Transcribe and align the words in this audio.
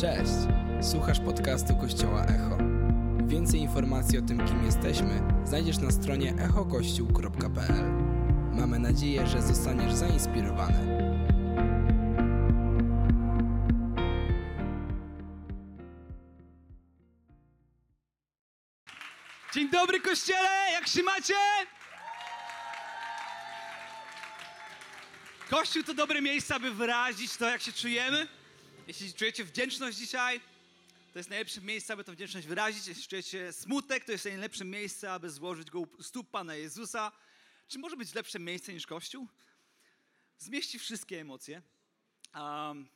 Cześć! 0.00 0.32
Słuchasz 0.90 1.20
podcastu 1.20 1.76
Kościoła 1.76 2.24
Echo. 2.24 2.58
Więcej 3.26 3.60
informacji 3.60 4.18
o 4.18 4.22
tym, 4.22 4.46
kim 4.48 4.64
jesteśmy, 4.64 5.22
znajdziesz 5.44 5.78
na 5.78 5.90
stronie 5.90 6.34
echokościół.pl. 6.38 7.92
Mamy 8.52 8.78
nadzieję, 8.78 9.26
że 9.26 9.42
zostaniesz 9.42 9.92
zainspirowany. 9.92 10.78
Dzień 19.54 19.70
dobry 19.70 20.00
kościele, 20.00 20.50
jak 20.72 20.88
się 20.88 21.02
macie? 21.02 21.34
Kościół 25.50 25.82
to 25.82 25.94
dobre 25.94 26.22
miejsce, 26.22 26.54
aby 26.54 26.70
wyrazić 26.70 27.36
to, 27.36 27.50
jak 27.50 27.62
się 27.62 27.72
czujemy. 27.72 28.39
Jeśli 28.90 29.14
czujecie 29.14 29.44
wdzięczność 29.44 29.98
dzisiaj, 29.98 30.40
to 31.12 31.18
jest 31.18 31.30
najlepsze 31.30 31.60
miejsce, 31.60 31.92
aby 31.92 32.04
tę 32.04 32.12
wdzięczność 32.12 32.46
wyrazić. 32.46 32.86
Jeśli 32.86 33.08
czujecie 33.08 33.52
smutek, 33.52 34.04
to 34.04 34.12
jest 34.12 34.24
najlepsze 34.24 34.64
miejsce, 34.64 35.12
aby 35.12 35.30
złożyć 35.30 35.70
go 35.70 35.80
u 35.80 36.02
stóp 36.02 36.30
Pana 36.30 36.54
Jezusa. 36.54 37.12
Czy 37.68 37.78
może 37.78 37.96
być 37.96 38.14
lepsze 38.14 38.38
miejsce 38.38 38.72
niż 38.72 38.86
Kościół? 38.86 39.28
Zmieści 40.38 40.78
wszystkie 40.78 41.20
emocje. 41.20 41.62
Um, 42.34 42.88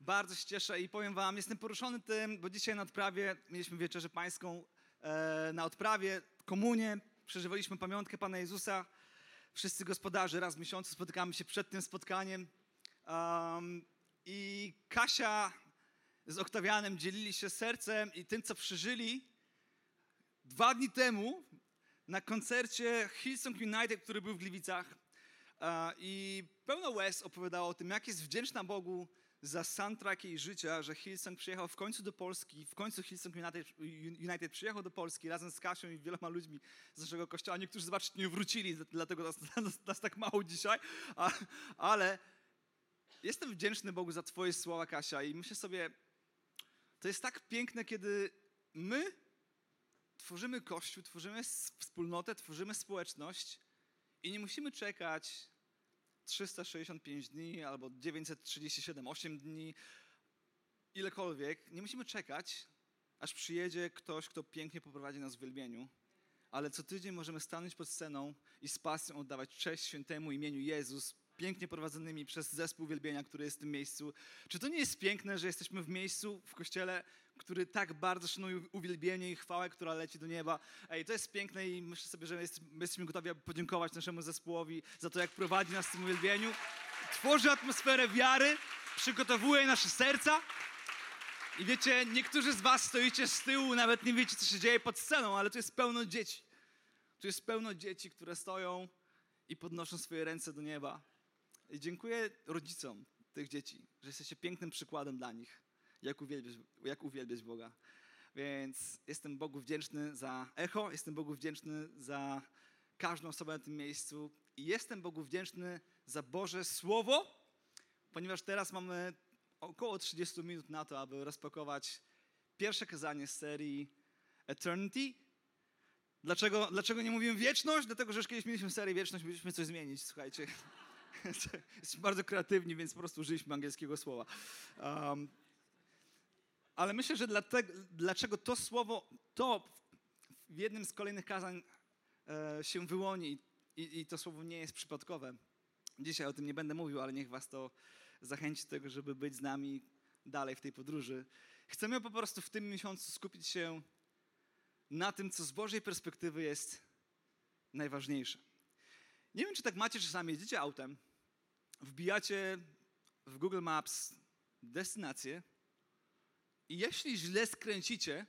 bardzo 0.00 0.34
się 0.34 0.46
cieszę 0.46 0.80
i 0.80 0.88
powiem 0.88 1.14
Wam, 1.14 1.36
jestem 1.36 1.58
poruszony 1.58 2.00
tym, 2.00 2.38
bo 2.38 2.50
dzisiaj 2.50 2.74
na 2.74 2.82
odprawie 2.82 3.36
mieliśmy 3.50 3.78
wieczerzę 3.78 4.08
pańską, 4.08 4.64
e, 5.02 5.50
na 5.54 5.64
odprawie 5.64 6.22
komunię, 6.44 6.98
przeżywaliśmy 7.26 7.76
pamiątkę 7.76 8.18
Pana 8.18 8.38
Jezusa. 8.38 8.84
Wszyscy 9.52 9.84
gospodarze 9.84 10.40
raz 10.40 10.54
w 10.54 10.58
miesiącu 10.58 10.92
spotykamy 10.92 11.32
się 11.32 11.44
przed 11.44 11.70
tym 11.70 11.82
spotkaniem. 11.82 12.48
I 14.26 14.72
Kasia 14.88 15.52
z 16.26 16.38
Oktawianem 16.38 16.98
dzielili 16.98 17.32
się 17.32 17.50
sercem 17.50 18.14
i 18.14 18.26
tym, 18.26 18.42
co 18.42 18.54
przeżyli 18.54 19.24
dwa 20.44 20.74
dni 20.74 20.90
temu 20.90 21.44
na 22.08 22.20
koncercie 22.20 23.10
Hillsong 23.14 23.56
United, 23.56 24.02
który 24.02 24.22
był 24.22 24.34
w 24.34 24.38
Gliwicach. 24.38 24.94
I 25.98 26.44
pełno 26.66 26.90
łez 26.90 27.22
opowiadało 27.22 27.68
o 27.68 27.74
tym, 27.74 27.90
jak 27.90 28.08
jest 28.08 28.22
wdzięczna 28.22 28.64
Bogu 28.64 29.08
za 29.42 29.64
soundtrack 29.64 30.24
jej 30.24 30.38
życia, 30.38 30.82
że 30.82 30.94
Hillsong 30.94 31.38
przyjechał 31.38 31.68
w 31.68 31.76
końcu 31.76 32.02
do 32.02 32.12
Polski, 32.12 32.64
w 32.64 32.74
końcu 32.74 33.02
Hillsong 33.02 33.36
United, 33.36 33.68
United 34.20 34.52
przyjechał 34.52 34.82
do 34.82 34.90
Polski 34.90 35.28
razem 35.28 35.50
z 35.50 35.60
Kasią 35.60 35.90
i 35.90 35.98
wieloma 35.98 36.28
ludźmi 36.28 36.60
z 36.94 37.00
naszego 37.00 37.26
kościoła. 37.26 37.56
Niektórzy, 37.56 37.84
zobaczcie, 37.84 38.18
nie 38.18 38.28
wrócili, 38.28 38.76
dlatego 38.90 39.22
nas, 39.22 39.36
nas, 39.56 39.86
nas 39.86 40.00
tak 40.00 40.16
mało 40.16 40.44
dzisiaj, 40.44 40.78
a, 41.16 41.30
ale 41.76 42.18
jestem 43.22 43.52
wdzięczny 43.52 43.92
Bogu 43.92 44.12
za 44.12 44.22
twoje 44.22 44.52
słowa, 44.52 44.86
Kasia, 44.86 45.22
i 45.22 45.34
myślę 45.34 45.56
sobie, 45.56 45.90
to 47.00 47.08
jest 47.08 47.22
tak 47.22 47.48
piękne, 47.48 47.84
kiedy 47.84 48.30
my 48.74 49.12
tworzymy 50.16 50.60
Kościół, 50.60 51.02
tworzymy 51.02 51.44
wspólnotę, 51.78 52.34
tworzymy 52.34 52.74
społeczność 52.74 53.58
i 54.22 54.32
nie 54.32 54.40
musimy 54.40 54.72
czekać 54.72 55.50
365 56.24 57.28
dni 57.28 57.62
albo 57.62 57.90
937, 57.90 59.06
8 59.06 59.38
dni, 59.38 59.74
ilekolwiek. 60.94 61.70
Nie 61.70 61.82
musimy 61.82 62.04
czekać, 62.04 62.68
aż 63.18 63.34
przyjedzie 63.34 63.90
ktoś, 63.90 64.28
kto 64.28 64.44
pięknie 64.44 64.80
poprowadzi 64.80 65.20
nas 65.20 65.36
w 65.36 65.40
wielbieniu. 65.40 65.88
Ale 66.50 66.70
co 66.70 66.82
tydzień 66.82 67.12
możemy 67.12 67.40
stanąć 67.40 67.74
pod 67.74 67.88
sceną 67.88 68.34
i 68.60 68.68
z 68.68 68.78
pasją 68.78 69.18
oddawać 69.18 69.50
cześć 69.50 69.84
świętemu 69.84 70.32
imieniu 70.32 70.60
Jezus, 70.60 71.14
pięknie 71.42 71.68
prowadzonymi 71.68 72.26
przez 72.26 72.52
zespół 72.52 72.86
wielbienia, 72.86 73.24
który 73.24 73.44
jest 73.44 73.56
w 73.56 73.60
tym 73.60 73.70
miejscu. 73.70 74.14
Czy 74.48 74.58
to 74.58 74.68
nie 74.68 74.78
jest 74.78 74.98
piękne, 74.98 75.38
że 75.38 75.46
jesteśmy 75.46 75.82
w 75.82 75.88
miejscu, 75.88 76.42
w 76.44 76.54
kościele, 76.54 77.04
który 77.38 77.66
tak 77.66 77.92
bardzo 77.92 78.28
szanuje 78.28 78.60
uwielbienie 78.72 79.30
i 79.30 79.36
chwałę, 79.36 79.70
która 79.70 79.94
leci 79.94 80.18
do 80.18 80.26
nieba. 80.26 80.58
Ej, 80.90 81.04
to 81.04 81.12
jest 81.12 81.32
piękne 81.32 81.68
i 81.68 81.82
myślę 81.82 82.08
sobie, 82.08 82.26
że 82.26 82.40
jest, 82.40 82.60
jesteśmy 82.80 83.04
gotowi, 83.04 83.30
podziękować 83.34 83.92
naszemu 83.92 84.22
zespołowi 84.22 84.82
za 84.98 85.10
to, 85.10 85.20
jak 85.20 85.30
prowadzi 85.30 85.72
nas 85.72 85.86
w 85.86 85.92
tym 85.92 86.04
uwielbieniu. 86.04 86.52
Tworzy 87.12 87.50
atmosferę 87.50 88.08
wiary, 88.08 88.56
przygotowuje 88.96 89.66
nasze 89.66 89.88
serca. 89.88 90.40
I 91.58 91.64
wiecie, 91.64 92.06
niektórzy 92.06 92.52
z 92.52 92.60
was 92.60 92.84
stoicie 92.84 93.28
z 93.28 93.42
tyłu, 93.42 93.74
nawet 93.74 94.02
nie 94.02 94.12
wiecie, 94.12 94.36
co 94.36 94.44
się 94.44 94.60
dzieje 94.60 94.80
pod 94.80 94.98
sceną, 94.98 95.38
ale 95.38 95.50
tu 95.50 95.58
jest 95.58 95.76
pełno 95.76 96.04
dzieci. 96.04 96.42
Tu 97.20 97.26
jest 97.26 97.46
pełno 97.46 97.74
dzieci, 97.74 98.10
które 98.10 98.36
stoją 98.36 98.88
i 99.48 99.56
podnoszą 99.56 99.98
swoje 99.98 100.24
ręce 100.24 100.52
do 100.52 100.62
nieba. 100.62 101.11
I 101.72 101.80
dziękuję 101.80 102.30
rodzicom 102.46 103.04
tych 103.32 103.48
dzieci, 103.48 103.86
że 104.02 104.08
jesteście 104.08 104.36
pięknym 104.36 104.70
przykładem 104.70 105.18
dla 105.18 105.32
nich, 105.32 105.62
jak 106.02 106.22
uwielbiać, 106.22 106.54
jak 106.84 107.02
uwielbiać 107.02 107.42
Boga. 107.42 107.72
Więc 108.34 109.00
jestem 109.06 109.38
Bogu 109.38 109.60
wdzięczny 109.60 110.16
za 110.16 110.52
echo, 110.56 110.90
jestem 110.90 111.14
Bogu 111.14 111.34
wdzięczny 111.34 111.88
za 111.96 112.42
każdą 112.98 113.28
osobę 113.28 113.52
na 113.52 113.58
tym 113.58 113.76
miejscu 113.76 114.32
i 114.56 114.64
jestem 114.66 115.02
Bogu 115.02 115.24
wdzięczny 115.24 115.80
za 116.06 116.22
Boże 116.22 116.64
Słowo, 116.64 117.44
ponieważ 118.12 118.42
teraz 118.42 118.72
mamy 118.72 119.12
około 119.60 119.98
30 119.98 120.42
minut 120.42 120.70
na 120.70 120.84
to, 120.84 121.00
aby 121.00 121.24
rozpakować 121.24 122.02
pierwsze 122.56 122.86
kazanie 122.86 123.26
z 123.26 123.36
serii 123.36 123.92
Eternity. 124.46 125.14
Dlaczego, 126.24 126.68
dlaczego 126.70 127.02
nie 127.02 127.10
mówimy 127.10 127.34
wieczność? 127.34 127.86
Dlatego, 127.86 128.12
że 128.12 128.18
już 128.18 128.28
kiedyś 128.28 128.46
mieliśmy 128.46 128.70
serię 128.70 128.94
wieczność, 128.94 129.24
mieliśmy 129.24 129.52
coś 129.52 129.66
zmienić, 129.66 130.02
słuchajcie. 130.02 130.46
Jesteśmy 131.80 132.00
bardzo 132.00 132.24
kreatywni, 132.24 132.76
więc 132.76 132.94
po 132.94 133.00
prostu 133.00 133.20
użyliśmy 133.20 133.54
angielskiego 133.54 133.96
słowa. 133.96 134.26
Um, 134.78 135.28
ale 136.76 136.92
myślę, 136.92 137.16
że 137.16 137.26
dlatego, 137.26 137.72
dlaczego 137.90 138.38
to 138.38 138.56
słowo, 138.56 139.08
to 139.34 139.72
w 140.48 140.58
jednym 140.58 140.84
z 140.84 140.92
kolejnych 140.92 141.24
kazań 141.24 141.62
e, 142.28 142.64
się 142.64 142.86
wyłoni 142.86 143.38
i, 143.76 144.00
i 144.00 144.06
to 144.06 144.18
słowo 144.18 144.42
nie 144.42 144.58
jest 144.58 144.72
przypadkowe. 144.72 145.36
Dzisiaj 145.98 146.26
o 146.26 146.32
tym 146.32 146.44
nie 146.44 146.54
będę 146.54 146.74
mówił, 146.74 147.00
ale 147.00 147.12
niech 147.12 147.28
was 147.28 147.48
to 147.48 147.70
zachęci 148.20 148.62
do 148.62 148.68
tego, 148.68 148.90
żeby 148.90 149.14
być 149.14 149.36
z 149.36 149.40
nami 149.40 149.82
dalej 150.26 150.56
w 150.56 150.60
tej 150.60 150.72
podróży. 150.72 151.24
Chcemy 151.66 152.00
po 152.00 152.10
prostu 152.10 152.40
w 152.40 152.50
tym 152.50 152.70
miesiącu 152.70 153.12
skupić 153.12 153.46
się 153.46 153.82
na 154.90 155.12
tym, 155.12 155.30
co 155.30 155.44
z 155.44 155.52
Bożej 155.52 155.82
perspektywy 155.82 156.42
jest 156.42 156.82
najważniejsze. 157.72 158.38
Nie 159.34 159.44
wiem, 159.44 159.54
czy 159.54 159.62
tak 159.62 159.74
macie, 159.74 160.00
czasami 160.00 160.32
jedziecie 160.32 160.60
autem, 160.60 160.96
wbijacie 161.80 162.58
w 163.26 163.38
Google 163.38 163.60
Maps 163.60 164.14
destynację 164.62 165.42
i 166.68 166.78
jeśli 166.78 167.18
źle 167.18 167.46
skręcicie, 167.46 168.26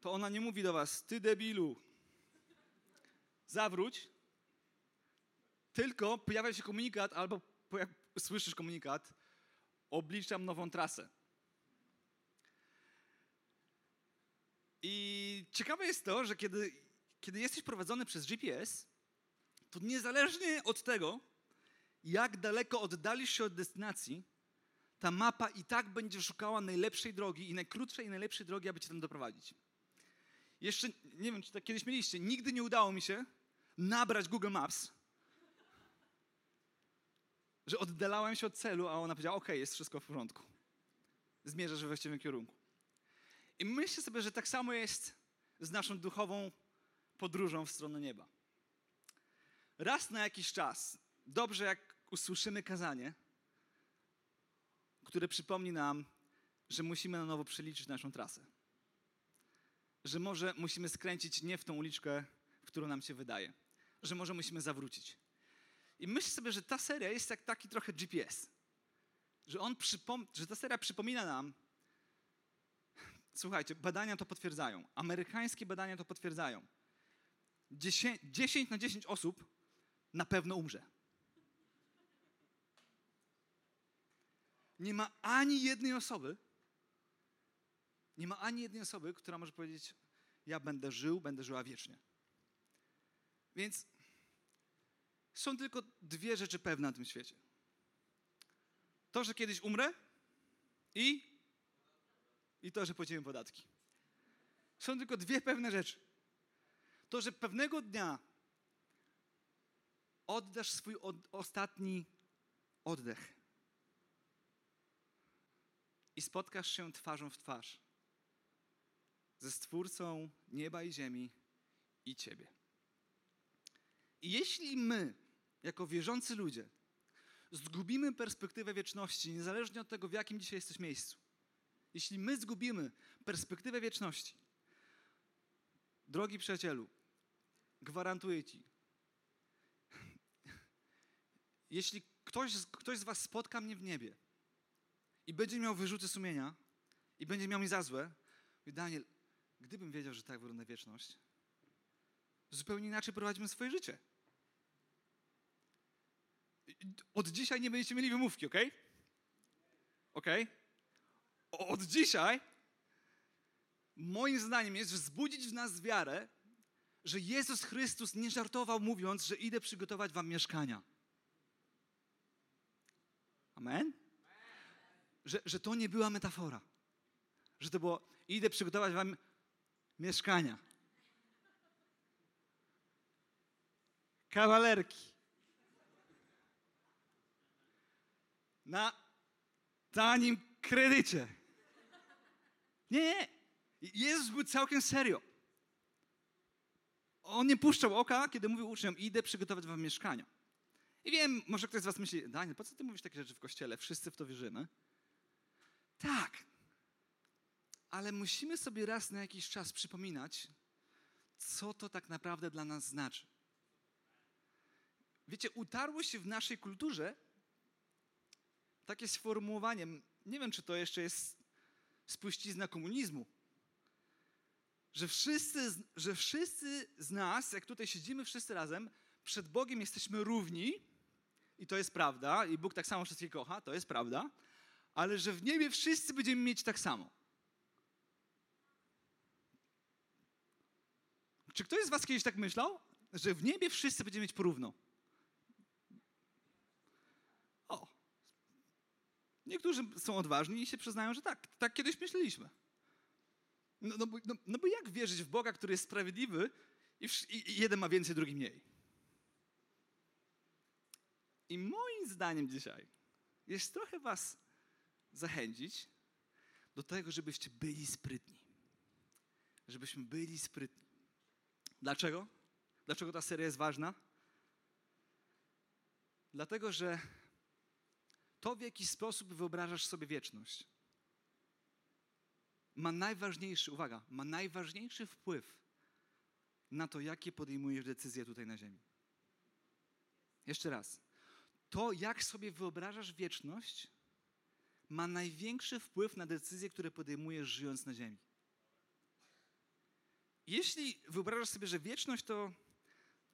to 0.00 0.12
ona 0.12 0.28
nie 0.28 0.40
mówi 0.40 0.62
do 0.62 0.72
was, 0.72 1.04
ty 1.04 1.20
debilu, 1.20 1.80
zawróć, 3.46 4.08
tylko 5.72 6.18
pojawia 6.18 6.52
się 6.52 6.62
komunikat 6.62 7.12
albo 7.12 7.40
słyszysz 8.18 8.54
komunikat, 8.54 9.14
obliczam 9.90 10.44
nową 10.44 10.70
trasę. 10.70 11.08
I 14.82 15.46
ciekawe 15.52 15.86
jest 15.86 16.04
to, 16.04 16.24
że 16.24 16.36
kiedy, 16.36 16.72
kiedy 17.20 17.40
jesteś 17.40 17.62
prowadzony 17.62 18.06
przez 18.06 18.26
GPS, 18.26 18.89
to 19.70 19.80
niezależnie 19.82 20.64
od 20.64 20.82
tego, 20.82 21.20
jak 22.04 22.36
daleko 22.36 22.80
oddalisz 22.80 23.30
się 23.30 23.44
od 23.44 23.54
destynacji, 23.54 24.24
ta 24.98 25.10
mapa 25.10 25.48
i 25.48 25.64
tak 25.64 25.88
będzie 25.88 26.22
szukała 26.22 26.60
najlepszej 26.60 27.14
drogi 27.14 27.50
i 27.50 27.54
najkrótszej 27.54 28.06
i 28.06 28.08
najlepszej 28.08 28.46
drogi, 28.46 28.68
aby 28.68 28.80
cię 28.80 28.88
tam 28.88 29.00
doprowadzić. 29.00 29.54
Jeszcze, 30.60 30.88
nie 31.04 31.32
wiem, 31.32 31.42
czy 31.42 31.52
tak 31.52 31.64
kiedyś 31.64 31.86
mieliście, 31.86 32.20
nigdy 32.20 32.52
nie 32.52 32.62
udało 32.62 32.92
mi 32.92 33.02
się 33.02 33.24
nabrać 33.78 34.28
Google 34.28 34.50
Maps, 34.50 34.92
że 37.66 37.78
oddalałem 37.78 38.36
się 38.36 38.46
od 38.46 38.54
celu, 38.54 38.88
a 38.88 38.92
ona 38.92 39.14
powiedziała, 39.14 39.36
ok, 39.36 39.48
jest 39.48 39.74
wszystko 39.74 40.00
w 40.00 40.06
porządku. 40.06 40.42
Zmierzasz 41.44 41.80
we 41.80 41.86
właściwym 41.86 42.18
kierunku. 42.18 42.54
I 43.58 43.64
myślę 43.64 44.02
sobie, 44.02 44.22
że 44.22 44.32
tak 44.32 44.48
samo 44.48 44.72
jest 44.72 45.14
z 45.60 45.70
naszą 45.70 45.98
duchową 45.98 46.50
podróżą 47.18 47.66
w 47.66 47.70
stronę 47.70 48.00
nieba. 48.00 48.39
Raz 49.80 50.10
na 50.10 50.20
jakiś 50.20 50.52
czas, 50.52 50.98
dobrze 51.26 51.64
jak 51.64 51.96
usłyszymy 52.10 52.62
kazanie, 52.62 53.14
które 55.04 55.28
przypomni 55.28 55.72
nam, 55.72 56.04
że 56.70 56.82
musimy 56.82 57.18
na 57.18 57.24
nowo 57.24 57.44
przeliczyć 57.44 57.86
naszą 57.86 58.12
trasę. 58.12 58.46
Że 60.04 60.18
może 60.18 60.54
musimy 60.56 60.88
skręcić 60.88 61.42
nie 61.42 61.58
w 61.58 61.64
tą 61.64 61.74
uliczkę, 61.74 62.24
w 62.62 62.66
którą 62.66 62.88
nam 62.88 63.02
się 63.02 63.14
wydaje. 63.14 63.52
Że 64.02 64.14
może 64.14 64.34
musimy 64.34 64.60
zawrócić. 64.60 65.16
I 65.98 66.08
myślę 66.08 66.30
sobie, 66.30 66.52
że 66.52 66.62
ta 66.62 66.78
seria 66.78 67.08
jest 67.08 67.30
jak 67.30 67.42
taki 67.42 67.68
trochę 67.68 67.92
GPS. 67.92 68.50
Że, 69.46 69.60
on 69.60 69.74
przypom- 69.74 70.26
że 70.34 70.46
ta 70.46 70.56
seria 70.56 70.78
przypomina 70.78 71.24
nam, 71.24 71.54
słuchajcie, 73.34 73.74
badania 73.74 74.16
to 74.16 74.26
potwierdzają. 74.26 74.88
Amerykańskie 74.94 75.66
badania 75.66 75.96
to 75.96 76.04
potwierdzają. 76.04 76.66
10, 77.70 78.20
10 78.24 78.70
na 78.70 78.78
10 78.78 79.06
osób 79.06 79.59
na 80.12 80.24
pewno 80.24 80.56
umrze. 80.56 80.90
nie 84.80 84.94
ma 84.94 85.10
ani 85.22 85.62
jednej 85.62 85.92
osoby, 85.92 86.36
nie 88.16 88.28
ma 88.28 88.38
ani 88.38 88.62
jednej 88.62 88.82
osoby, 88.82 89.14
która 89.14 89.38
może 89.38 89.52
powiedzieć: 89.52 89.94
Ja 90.46 90.60
będę 90.60 90.92
żył, 90.92 91.20
będę 91.20 91.44
żyła 91.44 91.64
wiecznie. 91.64 91.98
Więc 93.56 93.86
są 95.34 95.56
tylko 95.56 95.82
dwie 96.02 96.36
rzeczy 96.36 96.58
pewne 96.58 96.88
na 96.88 96.92
tym 96.92 97.04
świecie. 97.04 97.36
To, 99.10 99.24
że 99.24 99.34
kiedyś 99.34 99.60
umrę 99.60 99.92
i, 100.94 101.22
i 102.62 102.72
to, 102.72 102.86
że 102.86 102.94
płaciłem 102.94 103.24
podatki. 103.24 103.68
Są 104.78 104.98
tylko 104.98 105.16
dwie 105.16 105.40
pewne 105.40 105.70
rzeczy. 105.70 106.00
To, 107.08 107.20
że 107.20 107.32
pewnego 107.32 107.82
dnia 107.82 108.18
oddasz 110.30 110.70
swój 110.70 110.96
od, 110.96 111.16
ostatni 111.32 112.06
oddech 112.84 113.34
i 116.16 116.22
spotkasz 116.22 116.70
się 116.70 116.92
twarzą 116.92 117.30
w 117.30 117.38
twarz 117.38 117.80
ze 119.38 119.52
Stwórcą 119.52 120.30
nieba 120.48 120.82
i 120.82 120.92
ziemi 120.92 121.30
i 122.06 122.16
Ciebie. 122.16 122.48
I 124.22 124.30
jeśli 124.30 124.76
my, 124.76 125.14
jako 125.62 125.86
wierzący 125.86 126.36
ludzie, 126.36 126.68
zgubimy 127.52 128.12
perspektywę 128.12 128.74
wieczności, 128.74 129.32
niezależnie 129.32 129.80
od 129.80 129.88
tego, 129.88 130.08
w 130.08 130.12
jakim 130.12 130.40
dzisiaj 130.40 130.56
jesteś 130.56 130.78
miejscu, 130.78 131.16
jeśli 131.94 132.18
my 132.18 132.36
zgubimy 132.36 132.90
perspektywę 133.24 133.80
wieczności, 133.80 134.34
drogi 136.08 136.38
przyjacielu, 136.38 136.88
gwarantuję 137.82 138.44
Ci, 138.44 138.69
jeśli 141.70 142.02
ktoś, 142.24 142.52
ktoś 142.70 142.98
z 142.98 143.04
Was 143.04 143.20
spotka 143.20 143.60
mnie 143.60 143.76
w 143.76 143.82
niebie 143.82 144.16
i 145.26 145.34
będzie 145.34 145.58
miał 145.58 145.74
wyrzuty 145.74 146.08
sumienia 146.08 146.54
i 147.18 147.26
będzie 147.26 147.48
miał 147.48 147.60
mi 147.60 147.68
za 147.68 147.82
złe, 147.82 148.12
Daniel, 148.66 149.04
gdybym 149.60 149.92
wiedział, 149.92 150.14
że 150.14 150.22
tak 150.22 150.40
wygląda 150.40 150.64
wieczność, 150.64 151.18
zupełnie 152.50 152.88
inaczej 152.88 153.14
prowadzimy 153.14 153.48
swoje 153.48 153.70
życie. 153.70 153.98
Od 157.14 157.28
dzisiaj 157.28 157.60
nie 157.60 157.70
będziecie 157.70 157.94
mieli 157.94 158.10
wymówki, 158.10 158.46
ok? 158.46 158.54
Ok? 160.14 160.26
Od 161.50 161.82
dzisiaj 161.82 162.40
moim 163.96 164.40
zdaniem 164.40 164.76
jest 164.76 164.92
wzbudzić 164.92 165.46
w 165.46 165.52
nas 165.52 165.80
wiarę, 165.80 166.28
że 167.04 167.20
Jezus 167.20 167.62
Chrystus 167.62 168.14
nie 168.14 168.30
żartował 168.30 168.80
mówiąc, 168.80 169.24
że 169.24 169.36
idę 169.36 169.60
przygotować 169.60 170.12
wam 170.12 170.28
mieszkania. 170.28 170.82
Amen? 173.60 173.92
Że, 175.24 175.40
że 175.46 175.60
to 175.60 175.74
nie 175.74 175.88
była 175.88 176.10
metafora. 176.10 176.60
Że 177.60 177.70
to 177.70 177.80
było, 177.80 178.00
idę 178.28 178.50
przygotować 178.50 178.92
wam 178.92 179.16
mieszkania. 179.98 180.58
Kawalerki. 184.30 185.10
Na 188.66 188.92
tanim 189.92 190.56
kredycie. 190.60 191.26
Nie, 192.90 193.00
nie. 193.00 193.28
Jezus 193.94 194.28
był 194.30 194.44
całkiem 194.44 194.82
serio. 194.82 195.22
On 197.22 197.46
nie 197.46 197.56
puszczał 197.56 197.98
oka, 197.98 198.28
kiedy 198.28 198.48
mówił 198.48 198.70
uczniom, 198.70 198.98
idę 198.98 199.22
przygotować 199.22 199.66
wam 199.66 199.80
mieszkania. 199.80 200.24
I 201.04 201.10
wiem, 201.10 201.42
może 201.46 201.68
ktoś 201.68 201.82
z 201.82 201.84
was 201.84 201.98
myśli, 201.98 202.28
Daniel, 202.28 202.56
po 202.56 202.64
co 202.64 202.74
ty 202.74 202.84
mówisz 202.84 203.02
takie 203.02 203.18
rzeczy 203.18 203.34
w 203.34 203.38
kościele? 203.38 203.76
Wszyscy 203.76 204.10
w 204.10 204.16
to 204.16 204.26
wierzymy. 204.26 204.68
Tak. 205.98 206.44
Ale 207.90 208.12
musimy 208.12 208.56
sobie 208.56 208.86
raz 208.86 209.10
na 209.10 209.20
jakiś 209.20 209.48
czas 209.48 209.72
przypominać, 209.72 210.48
co 211.38 211.74
to 211.74 211.88
tak 211.88 212.08
naprawdę 212.08 212.50
dla 212.50 212.64
nas 212.64 212.86
znaczy. 212.86 213.26
Wiecie, 215.28 215.50
utarło 215.50 216.02
się 216.02 216.18
w 216.18 216.26
naszej 216.26 216.58
kulturze 216.58 217.16
takie 218.86 219.08
sformułowanie, 219.08 219.86
nie 220.26 220.40
wiem, 220.40 220.50
czy 220.50 220.62
to 220.62 220.76
jeszcze 220.76 221.00
jest 221.02 221.36
spuścizna 222.06 222.68
komunizmu, 222.68 223.26
że 224.94 225.08
wszyscy, 225.08 225.74
że 225.96 226.14
wszyscy 226.14 226.88
z 226.98 227.10
nas, 227.10 227.52
jak 227.52 227.66
tutaj 227.66 227.86
siedzimy 227.86 228.24
wszyscy 228.24 228.54
razem, 228.54 228.90
przed 229.24 229.48
Bogiem 229.48 229.80
jesteśmy 229.80 230.24
równi 230.24 230.89
i 231.60 231.66
to 231.66 231.76
jest 231.76 231.92
prawda, 231.94 232.46
i 232.46 232.58
Bóg 232.58 232.74
tak 232.74 232.86
samo 232.86 233.04
wszystkich 233.04 233.30
kocha, 233.30 233.60
to 233.60 233.74
jest 233.74 233.86
prawda, 233.86 234.30
ale 234.94 235.18
że 235.18 235.32
w 235.32 235.42
niebie 235.42 235.70
wszyscy 235.70 236.14
będziemy 236.14 236.42
mieć 236.42 236.62
tak 236.62 236.78
samo. 236.78 237.10
Czy 241.54 241.64
ktoś 241.64 241.84
z 241.84 241.90
was 241.90 242.06
kiedyś 242.06 242.22
tak 242.22 242.36
myślał, 242.36 242.78
że 243.12 243.34
w 243.34 243.44
niebie 243.44 243.70
wszyscy 243.70 244.04
będziemy 244.04 244.22
mieć 244.22 244.32
porówno? 244.32 244.72
O. 247.68 247.88
Niektórzy 249.46 249.82
są 249.98 250.16
odważni 250.16 250.62
i 250.62 250.66
się 250.66 250.78
przyznają, 250.78 251.14
że 251.14 251.22
tak, 251.22 251.46
tak 251.58 251.74
kiedyś 251.74 252.00
myśleliśmy. 252.00 252.48
No, 253.80 253.94
no, 253.98 254.06
no, 254.24 254.34
no 254.46 254.58
bo 254.58 254.66
jak 254.66 254.90
wierzyć 254.90 255.22
w 255.22 255.28
Boga, 255.28 255.52
który 255.52 255.72
jest 255.72 255.84
sprawiedliwy 255.84 256.50
i, 257.00 257.08
i, 257.28 257.60
jeden 257.60 257.78
ma 257.78 257.88
więcej, 257.88 258.14
drugi 258.14 258.34
mniej? 258.34 258.60
I 261.50 261.58
moim 261.58 262.06
zdaniem 262.06 262.48
dzisiaj 262.48 262.86
jest 263.46 263.72
trochę 263.72 263.98
was 263.98 264.38
zachęcić 265.12 265.88
do 266.74 266.82
tego, 266.82 267.10
żebyście 267.10 267.50
byli 267.50 267.86
sprytni. 267.86 268.40
Żebyśmy 269.68 270.04
byli 270.04 270.38
sprytni. 270.38 270.88
Dlaczego? 271.82 272.26
Dlaczego 272.86 273.12
ta 273.12 273.22
seria 273.22 273.46
jest 273.46 273.56
ważna? 273.56 273.94
Dlatego, 276.34 276.72
że 276.72 276.98
to, 278.40 278.56
w 278.56 278.60
jaki 278.60 278.86
sposób 278.86 279.34
wyobrażasz 279.34 279.86
sobie 279.86 280.06
wieczność, 280.06 280.66
ma 282.74 282.92
najważniejszy, 282.92 283.72
uwaga, 283.72 284.04
ma 284.08 284.24
najważniejszy 284.24 285.06
wpływ 285.06 285.56
na 286.70 286.88
to, 286.88 287.00
jakie 287.00 287.32
podejmujesz 287.32 287.84
decyzje 287.84 288.24
tutaj 288.24 288.46
na 288.46 288.56
Ziemi. 288.56 288.80
Jeszcze 290.46 290.70
raz. 290.70 291.09
To, 291.70 291.92
jak 291.92 292.24
sobie 292.24 292.52
wyobrażasz 292.52 293.12
wieczność, 293.12 293.88
ma 294.88 295.06
największy 295.06 295.80
wpływ 295.80 296.16
na 296.16 296.26
decyzje, 296.26 296.70
które 296.70 296.90
podejmujesz 296.90 297.48
żyjąc 297.48 297.86
na 297.86 297.94
Ziemi. 297.94 298.18
Jeśli 300.46 301.00
wyobrażasz 301.08 301.48
sobie, 301.48 301.66
że 301.66 301.78
wieczność 301.78 302.24
to, 302.24 302.52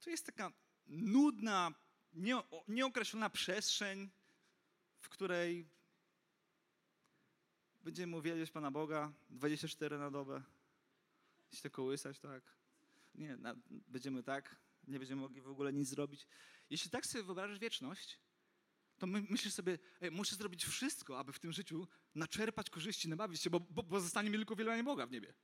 to 0.00 0.11
jest 0.11 0.26
taka 0.26 0.52
nudna, 0.87 1.75
nie, 2.12 2.42
nieokreślona 2.68 3.30
przestrzeń, 3.30 4.11
w 5.00 5.08
której 5.08 5.68
będziemy 7.82 8.16
uwielbiać 8.16 8.50
Pana 8.50 8.70
Boga 8.70 9.12
24 9.30 9.99
na 9.99 10.11
dobę, 10.11 10.42
się 11.52 11.62
to 11.62 11.70
kołysać, 11.70 12.18
tak? 12.18 12.42
Nie, 13.14 13.37
na, 13.37 13.54
będziemy 13.70 14.22
tak, 14.22 14.56
nie 14.88 14.99
będziemy 14.99 15.20
mogli 15.20 15.40
w 15.40 15.49
ogóle 15.49 15.72
nic 15.72 15.88
zrobić. 15.88 16.26
Jeśli 16.70 16.90
tak 16.90 17.06
sobie 17.06 17.25
wyobrażasz 17.25 17.58
wieczność, 17.58 18.20
to 18.98 19.06
my, 19.06 19.26
myślisz 19.30 19.54
sobie, 19.54 19.78
ej, 20.00 20.10
muszę 20.10 20.36
zrobić 20.36 20.64
wszystko, 20.64 21.18
aby 21.18 21.32
w 21.32 21.38
tym 21.38 21.52
życiu 21.52 21.88
naczerpać 22.14 22.70
korzyści, 22.70 23.08
nabawić 23.08 23.42
się, 23.42 23.50
bo, 23.50 23.60
bo, 23.60 23.82
bo 23.82 24.00
zostanie 24.00 24.30
mi 24.30 24.36
tylko 24.36 24.54
uwielbianie 24.54 24.84
Boga 24.84 25.06
w 25.06 25.10
niebie. 25.10 25.34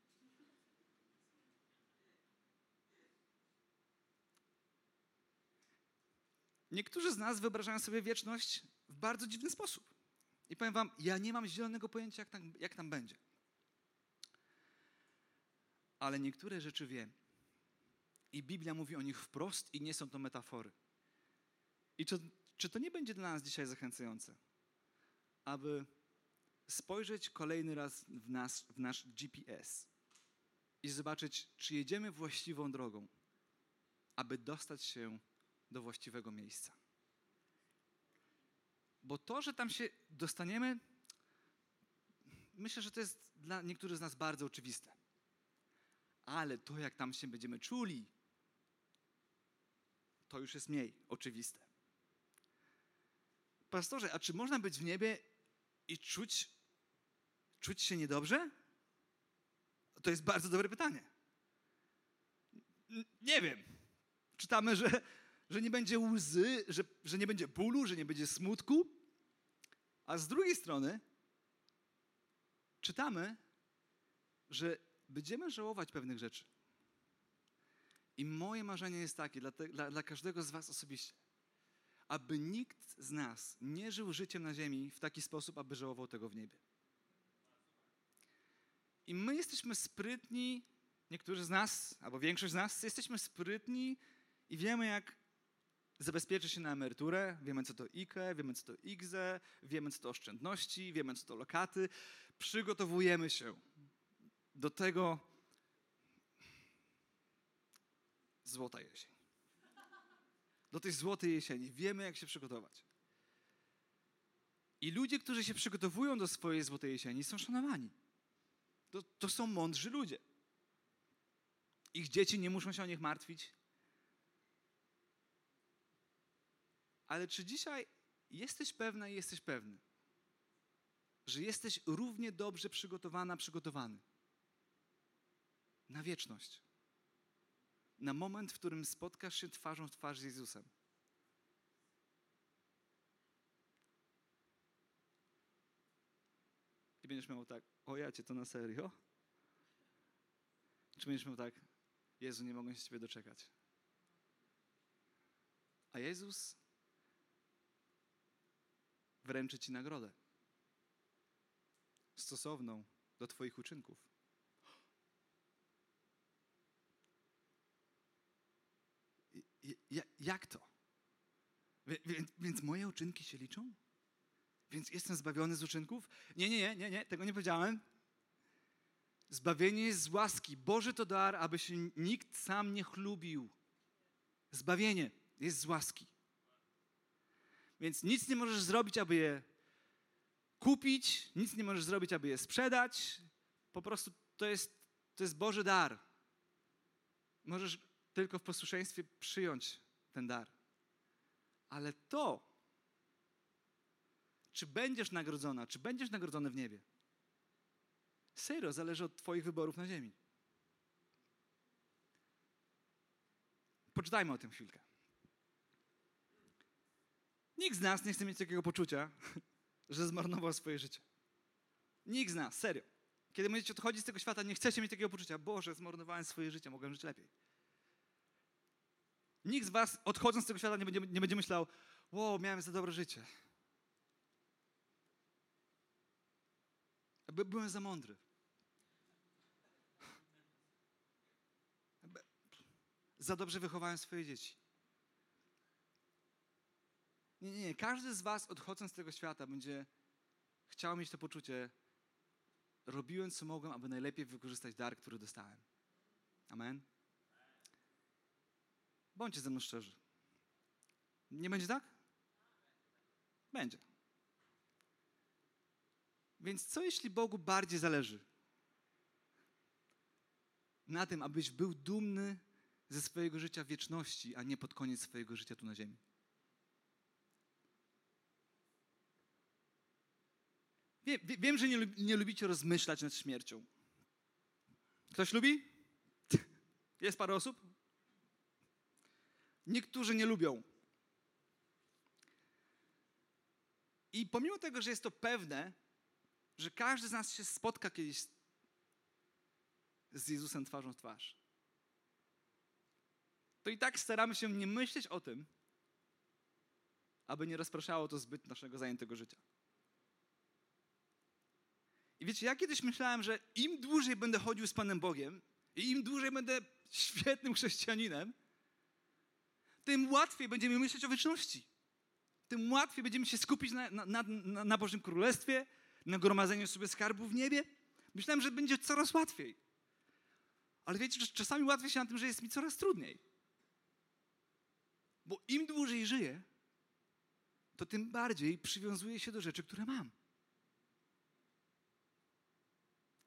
Niektórzy 6.71 7.13
z 7.13 7.17
nas 7.19 7.41
wyobrażają 7.41 7.79
sobie 7.79 8.03
wieczność 8.03 8.63
w 8.89 8.97
bardzo 8.97 9.27
dziwny 9.27 9.51
sposób. 9.51 9.95
I 10.49 10.57
powiem 10.57 10.75
wam, 10.75 10.91
ja 10.99 11.19
nie 11.19 11.33
mam 11.33 11.47
zielonego 11.47 11.89
pojęcia, 11.89 12.23
jak 12.23 12.29
tam, 12.29 12.53
jak 12.59 12.75
tam 12.75 12.91
będzie. 12.91 13.17
Ale 15.99 16.21
niektóre 16.21 16.61
rzeczy 16.61 16.87
wiem. 16.87 17.13
I 18.33 18.43
Biblia 18.43 18.75
mówi 18.75 18.97
o 18.97 19.03
nich 19.03 19.21
wprost 19.21 19.75
i 19.75 19.81
nie 19.81 19.95
są 19.95 20.11
to 20.11 20.19
metafory. 20.19 20.73
I 21.99 22.07
czy, 22.07 22.19
czy 22.63 22.71
to 22.71 22.79
nie 22.79 22.91
będzie 22.91 23.15
dla 23.15 23.33
nas 23.33 23.43
dzisiaj 23.43 23.67
zachęcające, 23.67 24.35
aby 25.45 25.87
spojrzeć 26.69 27.31
kolejny 27.31 27.75
raz 27.75 28.05
w, 28.05 28.31
nas, 28.31 28.61
w 28.61 28.79
nasz 28.79 29.09
GPS 29.09 29.89
i 30.83 30.89
zobaczyć, 30.89 31.49
czy 31.57 31.75
jedziemy 31.75 32.11
właściwą 32.11 32.73
drogą, 32.73 33.09
aby 34.17 34.39
dostać 34.39 34.85
się 34.85 35.19
do 35.71 35.83
właściwego 35.83 36.31
miejsca. 36.31 36.77
Bo 39.03 39.19
to, 39.19 39.43
że 39.43 39.55
tam 39.55 39.71
się 39.71 39.89
dostaniemy, 40.11 40.79
myślę, 42.53 42.83
że 42.83 42.91
to 42.91 43.01
jest 43.01 43.19
dla 43.37 43.63
niektórych 43.63 43.97
z 43.97 44.01
nas 44.01 44.15
bardzo 44.15 44.47
oczywiste. 44.47 44.93
Ale 46.27 46.59
to, 46.59 46.79
jak 46.79 46.95
tam 46.95 47.13
się 47.13 47.29
będziemy 47.29 47.59
czuli, 47.59 48.07
to 50.29 50.39
już 50.39 50.55
jest 50.55 50.69
mniej 50.69 50.95
oczywiste. 51.09 51.72
Pastorze, 53.73 54.13
a 54.13 54.19
czy 54.19 54.35
można 54.35 54.59
być 54.59 54.79
w 54.79 54.85
niebie 54.85 55.19
i 55.89 55.99
czuć, 55.99 56.51
czuć 57.61 57.83
się 57.83 57.97
niedobrze? 57.97 58.51
To 60.03 60.11
jest 60.11 60.25
bardzo 60.25 60.49
dobre 60.49 60.69
pytanie. 60.69 61.03
Nie 63.23 63.41
wiem. 63.41 63.65
Czytamy, 64.37 64.77
że, 64.77 65.01
że 65.51 65.63
nie 65.63 65.71
będzie 65.71 65.99
łzy, 65.99 66.65
że, 66.69 66.83
że 67.05 67.19
nie 67.19 67.27
będzie 67.27 67.49
bólu, 67.49 67.87
że 67.87 67.97
nie 67.97 68.05
będzie 68.05 68.27
smutku. 68.27 68.91
A 70.07 70.19
z 70.19 70.29
drugiej 70.29 70.57
strony 70.57 71.01
czytamy, 72.81 73.37
że 74.51 74.77
będziemy 75.09 75.51
żałować 75.51 75.93
pewnych 75.93 76.19
rzeczy. 76.19 76.45
I 78.17 78.25
moje 78.25 78.65
marzenie 78.65 78.99
jest 78.99 79.17
takie 79.17 79.41
dla, 79.41 79.53
te, 79.53 79.69
dla, 79.69 79.91
dla 79.91 80.03
każdego 80.03 80.43
z 80.43 80.51
Was 80.51 80.71
osobiście, 80.71 81.15
aby 82.13 82.39
nikt 82.39 82.99
z 82.99 83.11
nas 83.11 83.57
nie 83.61 83.93
żył 83.93 84.13
życiem 84.13 84.43
na 84.43 84.55
ziemi 84.55 84.91
w 84.91 85.01
taki 85.01 85.23
sposób, 85.23 85.59
aby 85.59 85.75
żałował 85.75 86.07
tego 86.07 86.29
w 86.29 86.37
niebie. 86.37 86.59
I 89.07 89.15
my 89.15 89.35
jesteśmy 89.35 89.75
sprytni, 89.75 90.67
niektórzy 91.11 91.45
z 91.45 91.51
nas, 91.51 91.95
albo 92.01 92.21
większość 92.21 92.53
z 92.53 92.55
nas, 92.55 92.83
jesteśmy 92.83 93.19
sprytni 93.19 93.99
i 94.51 94.57
wiemy, 94.57 94.87
jak 94.87 95.17
zabezpieczyć 95.99 96.53
się 96.53 96.61
na 96.61 96.73
emeryturę, 96.73 97.39
wiemy, 97.43 97.65
co 97.65 97.75
to 97.75 97.85
IKE, 97.85 98.35
wiemy, 98.35 98.55
co 98.55 98.65
to 98.65 98.75
IGZE, 98.83 99.41
wiemy, 99.63 99.91
co 99.91 100.01
to 100.01 100.09
oszczędności, 100.09 100.93
wiemy, 100.93 101.15
co 101.15 101.27
to 101.27 101.35
lokaty. 101.35 101.89
Przygotowujemy 102.39 103.31
się 103.31 103.55
do 104.55 104.71
tego 104.71 105.19
złota 108.45 108.81
jesień. 108.81 109.22
Do 110.73 110.81
tej 110.81 110.93
złotej 110.93 111.33
jesieni. 111.33 111.73
Wiemy, 111.73 112.03
jak 112.03 112.17
się 112.17 112.27
przygotować. 112.27 112.85
I 114.81 114.91
ludzie, 114.91 115.19
którzy 115.19 115.45
się 115.45 115.55
przygotowują 115.55 116.19
do 116.19 116.29
swojej 116.29 116.63
złotej 116.63 116.93
jesieni, 116.93 117.25
są 117.25 117.39
szanowani. 117.39 117.91
To, 118.91 119.03
to 119.03 119.29
są 119.29 119.47
mądrzy 119.47 119.91
ludzie. 119.91 120.19
Ich 121.95 122.09
dzieci 122.09 122.39
nie 122.39 122.51
muszą 122.51 122.73
się 122.73 122.83
o 122.83 122.87
nich 122.87 123.01
martwić. 123.01 123.55
Ale 127.07 127.29
czy 127.29 127.45
dzisiaj 127.45 127.87
jesteś 128.31 128.73
pewna 128.73 129.09
i 129.09 129.15
jesteś 129.15 129.41
pewny, 129.41 129.79
że 131.27 131.43
jesteś 131.43 131.81
równie 131.87 132.33
dobrze 132.33 132.71
przygotowana, 132.71 133.37
przygotowany 133.37 133.99
na 135.89 136.03
wieczność? 136.03 136.63
Na 138.03 138.13
moment, 138.13 138.53
w 138.53 138.55
którym 138.55 138.85
spotkasz 138.85 139.35
się 139.37 139.49
twarzą 139.49 139.89
w 139.89 139.91
twarz 139.91 140.19
z 140.19 140.23
Jezusem. 140.23 140.69
I 147.03 147.09
będziesz 147.09 147.29
miał 147.29 147.45
tak, 147.47 147.65
o 147.87 147.97
ja 147.97 148.13
cię 148.13 148.25
to 148.25 148.35
na 148.35 148.45
serio? 148.45 148.91
Czy 150.99 151.07
będziesz 151.07 151.27
miał 151.27 151.37
tak, 151.37 151.61
Jezu, 152.21 152.45
nie 152.45 152.55
mogę 152.55 152.75
się 152.75 152.83
Ciebie 152.83 152.99
doczekać. 152.99 153.51
A 155.93 155.99
Jezus 155.99 156.57
wręczy 159.25 159.59
Ci 159.59 159.73
nagrodę 159.73 160.13
stosowną 162.17 162.85
do 163.19 163.27
Twoich 163.27 163.59
uczynków. 163.59 164.13
I- 169.35 169.45
i- 169.63 169.69
ja- 169.69 169.77
Jak 170.21 170.47
to? 170.47 170.59
Wie- 171.87 172.25
Więc 172.39 172.63
moje 172.63 172.89
uczynki 172.89 173.25
się 173.25 173.39
liczą? 173.39 173.73
Więc 174.71 174.91
jestem 174.91 175.17
zbawiony 175.17 175.57
z 175.57 175.63
uczynków? 175.63 176.09
Nie, 176.37 176.51
nie, 176.51 176.59
nie, 176.59 176.77
nie, 176.77 176.91
nie, 176.91 177.05
tego 177.05 177.25
nie 177.25 177.33
powiedziałem. 177.33 177.81
Zbawienie 179.29 179.83
jest 179.83 180.03
z 180.03 180.09
łaski. 180.09 180.57
Boży 180.57 180.95
to 180.95 181.07
dar, 181.07 181.37
aby 181.37 181.59
się 181.59 181.75
nikt 181.97 182.37
sam 182.37 182.75
nie 182.75 182.85
chlubił. 182.85 183.51
Zbawienie 184.51 185.11
jest 185.41 185.59
z 185.59 185.67
łaski. 185.67 186.07
Więc 187.81 188.03
nic 188.03 188.29
nie 188.29 188.37
możesz 188.37 188.63
zrobić, 188.63 188.99
aby 188.99 189.15
je 189.15 189.43
kupić, 190.59 191.29
nic 191.37 191.55
nie 191.55 191.65
możesz 191.65 191.85
zrobić, 191.85 192.13
aby 192.13 192.29
je 192.29 192.39
sprzedać. 192.39 193.21
Po 193.73 193.83
prostu 193.83 194.13
to 194.37 194.47
jest, 194.47 194.75
to 195.17 195.25
jest 195.25 195.37
Boży 195.37 195.65
dar. 195.65 195.99
Możesz 197.45 197.79
tylko 198.13 198.39
w 198.39 198.43
posłuszeństwie 198.43 199.05
przyjąć 199.05 199.82
ten 200.13 200.27
dar. 200.27 200.47
Ale 201.69 201.93
to, 201.93 202.53
czy 204.53 204.67
będziesz 204.67 205.13
nagrodzona, 205.13 205.67
czy 205.67 205.79
będziesz 205.79 206.11
nagrodzony 206.11 206.51
w 206.51 206.55
niebie, 206.55 206.81
serio 208.35 208.73
zależy 208.73 209.05
od 209.05 209.17
Twoich 209.17 209.45
wyborów 209.45 209.77
na 209.77 209.87
ziemi. 209.87 210.13
Poczytajmy 213.93 214.33
o 214.33 214.39
tym 214.39 214.51
chwilkę. 214.51 214.81
Nikt 217.59 217.77
z 217.77 217.81
nas 217.81 218.05
nie 218.05 218.13
chce 218.13 218.25
mieć 218.25 218.39
takiego 218.39 218.63
poczucia, 218.63 219.11
że 219.89 220.07
zmarnował 220.07 220.53
swoje 220.53 220.79
życie. 220.79 221.01
Nikt 222.07 222.33
z 222.33 222.35
nas, 222.35 222.59
serio. 222.59 222.83
Kiedy 223.33 223.51
będziecie 223.51 223.73
odchodzić 223.73 224.03
z 224.03 224.05
tego 224.05 224.19
świata, 224.19 224.43
nie 224.43 224.55
chcecie 224.55 224.83
mieć 224.83 224.91
takiego 224.91 225.11
poczucia, 225.11 225.39
Boże, 225.39 225.75
zmarnowałem 225.75 226.25
swoje 226.25 226.51
życie, 226.51 226.71
mogłem 226.71 226.93
żyć 226.93 227.03
lepiej. 227.03 227.29
Nikt 229.45 229.67
z 229.67 229.71
was 229.71 229.99
odchodząc 230.05 230.45
z 230.45 230.49
tego 230.49 230.59
świata 230.59 230.77
nie 230.77 230.85
będzie, 230.85 231.01
nie 231.01 231.21
będzie 231.21 231.37
myślał, 231.37 231.67
wow, 232.13 232.39
miałem 232.39 232.63
za 232.63 232.73
dobre 232.73 232.93
życie. 232.93 233.25
By, 237.33 237.45
byłem 237.45 237.69
za 237.69 237.81
mądry. 237.81 238.17
Za 243.19 243.37
dobrze 243.37 243.61
wychowałem 243.61 243.99
swoje 243.99 244.25
dzieci. 244.25 244.57
Nie, 247.41 247.51
nie, 247.51 247.61
nie. 247.61 247.75
Każdy 247.75 248.15
z 248.15 248.23
was 248.23 248.47
odchodząc 248.47 248.93
z 248.93 248.95
tego 248.95 249.13
świata 249.13 249.47
będzie 249.47 249.87
chciał 250.69 250.97
mieć 250.97 251.11
to 251.11 251.19
poczucie, 251.19 251.71
robiłem 252.87 253.31
co 253.31 253.47
mogłem, 253.47 253.73
aby 253.73 253.89
najlepiej 253.89 254.25
wykorzystać 254.25 254.75
dar, 254.75 254.97
który 254.97 255.19
dostałem. 255.19 255.63
Amen. 256.49 256.83
Bądźcie 259.17 259.41
ze 259.41 259.51
mną 259.51 259.61
szczerzy. 259.61 259.93
Nie 261.31 261.51
będzie 261.51 261.67
tak? 261.67 261.89
Będzie. 263.53 263.79
Więc 266.41 266.67
co 266.67 266.83
jeśli 266.83 267.11
Bogu 267.11 267.39
bardziej 267.39 267.79
zależy 267.79 268.21
na 270.89 271.07
tym, 271.07 271.23
abyś 271.23 271.51
był 271.51 271.75
dumny 271.75 272.39
ze 272.89 273.03
swojego 273.03 273.39
życia 273.39 273.65
wieczności, 273.65 274.37
a 274.37 274.43
nie 274.43 274.57
pod 274.57 274.75
koniec 274.75 275.01
swojego 275.01 275.37
życia 275.37 275.57
tu 275.57 275.67
na 275.67 275.75
ziemi? 275.75 275.97
Wiem, 281.05 281.21
wie- 281.25 281.37
wiem 281.39 281.59
że 281.59 281.69
nie, 281.69 281.87
nie 281.99 282.17
lubicie 282.17 282.47
rozmyślać 282.47 283.03
nad 283.03 283.15
śmiercią. 283.15 283.67
Ktoś 285.13 285.33
lubi? 285.33 285.65
Jest 287.01 287.19
parę 287.19 287.35
osób? 287.35 287.72
Niektórzy 289.67 290.15
nie 290.15 290.27
lubią. 290.27 290.63
I 294.13 294.27
pomimo 294.27 294.59
tego, 294.59 294.83
że 294.83 294.91
jest 294.91 295.03
to 295.03 295.11
pewne, 295.11 295.73
że 296.59 296.71
każdy 296.71 297.09
z 297.09 297.13
nas 297.13 297.33
się 297.33 297.45
spotka 297.45 297.91
kiedyś 297.91 298.25
z 300.13 300.29
Jezusem 300.29 300.65
twarzą 300.65 300.93
w 300.93 300.97
twarz, 300.97 301.37
to 303.63 303.71
i 303.71 303.79
tak 303.79 303.99
staramy 303.99 304.35
się 304.35 304.49
nie 304.49 304.67
myśleć 304.67 305.07
o 305.07 305.21
tym, 305.21 305.47
aby 307.27 307.47
nie 307.47 307.57
rozpraszało 307.57 308.09
to 308.09 308.19
zbyt 308.19 308.47
naszego 308.47 308.79
zajętego 308.79 309.17
życia. 309.17 309.37
I 312.21 312.27
wiecie, 312.27 312.47
ja 312.47 312.57
kiedyś 312.57 312.83
myślałem, 312.83 313.23
że 313.23 313.39
im 313.55 313.81
dłużej 313.81 314.17
będę 314.17 314.39
chodził 314.39 314.67
z 314.67 314.73
Panem 314.75 315.01
Bogiem 315.01 315.43
i 315.77 315.91
im 315.91 316.03
dłużej 316.03 316.31
będę 316.31 316.61
świetnym 316.91 317.55
chrześcijaninem, 317.55 318.35
tym 319.85 320.13
łatwiej 320.13 320.49
będziemy 320.49 320.79
myśleć 320.79 321.05
o 321.05 321.09
wieczności. 321.09 321.65
Tym 322.49 322.73
łatwiej 322.73 323.03
będziemy 323.03 323.27
się 323.27 323.39
skupić 323.39 323.73
na, 323.73 323.91
na, 323.91 324.07
na, 324.07 324.65
na- 324.65 324.79
Bożym 324.79 325.01
Królestwie, 325.01 325.67
na 326.07 326.19
gromadzeniu 326.19 326.67
sobie 326.67 326.89
skarbów 326.89 327.31
w 327.31 327.35
niebie. 327.35 327.65
Myślałem, 328.15 328.41
że 328.41 328.51
będzie 328.51 328.79
coraz 328.79 329.15
łatwiej. 329.15 329.57
Ale 330.85 330.99
wiecie, 330.99 331.21
że 331.21 331.27
czasami 331.27 331.65
łatwiej 331.65 331.91
się 331.91 332.01
na 332.01 332.07
tym, 332.07 332.19
że 332.19 332.27
jest 332.27 332.43
mi 332.43 332.49
coraz 332.49 332.77
trudniej. 332.77 333.19
Bo 335.25 335.43
im 335.49 335.67
dłużej 335.67 336.07
żyję, 336.07 336.43
to 337.77 337.87
tym 337.87 338.11
bardziej 338.11 338.59
przywiązuję 338.59 339.21
się 339.21 339.33
do 339.33 339.41
rzeczy, 339.41 339.63
które 339.63 339.85
mam. 339.85 340.11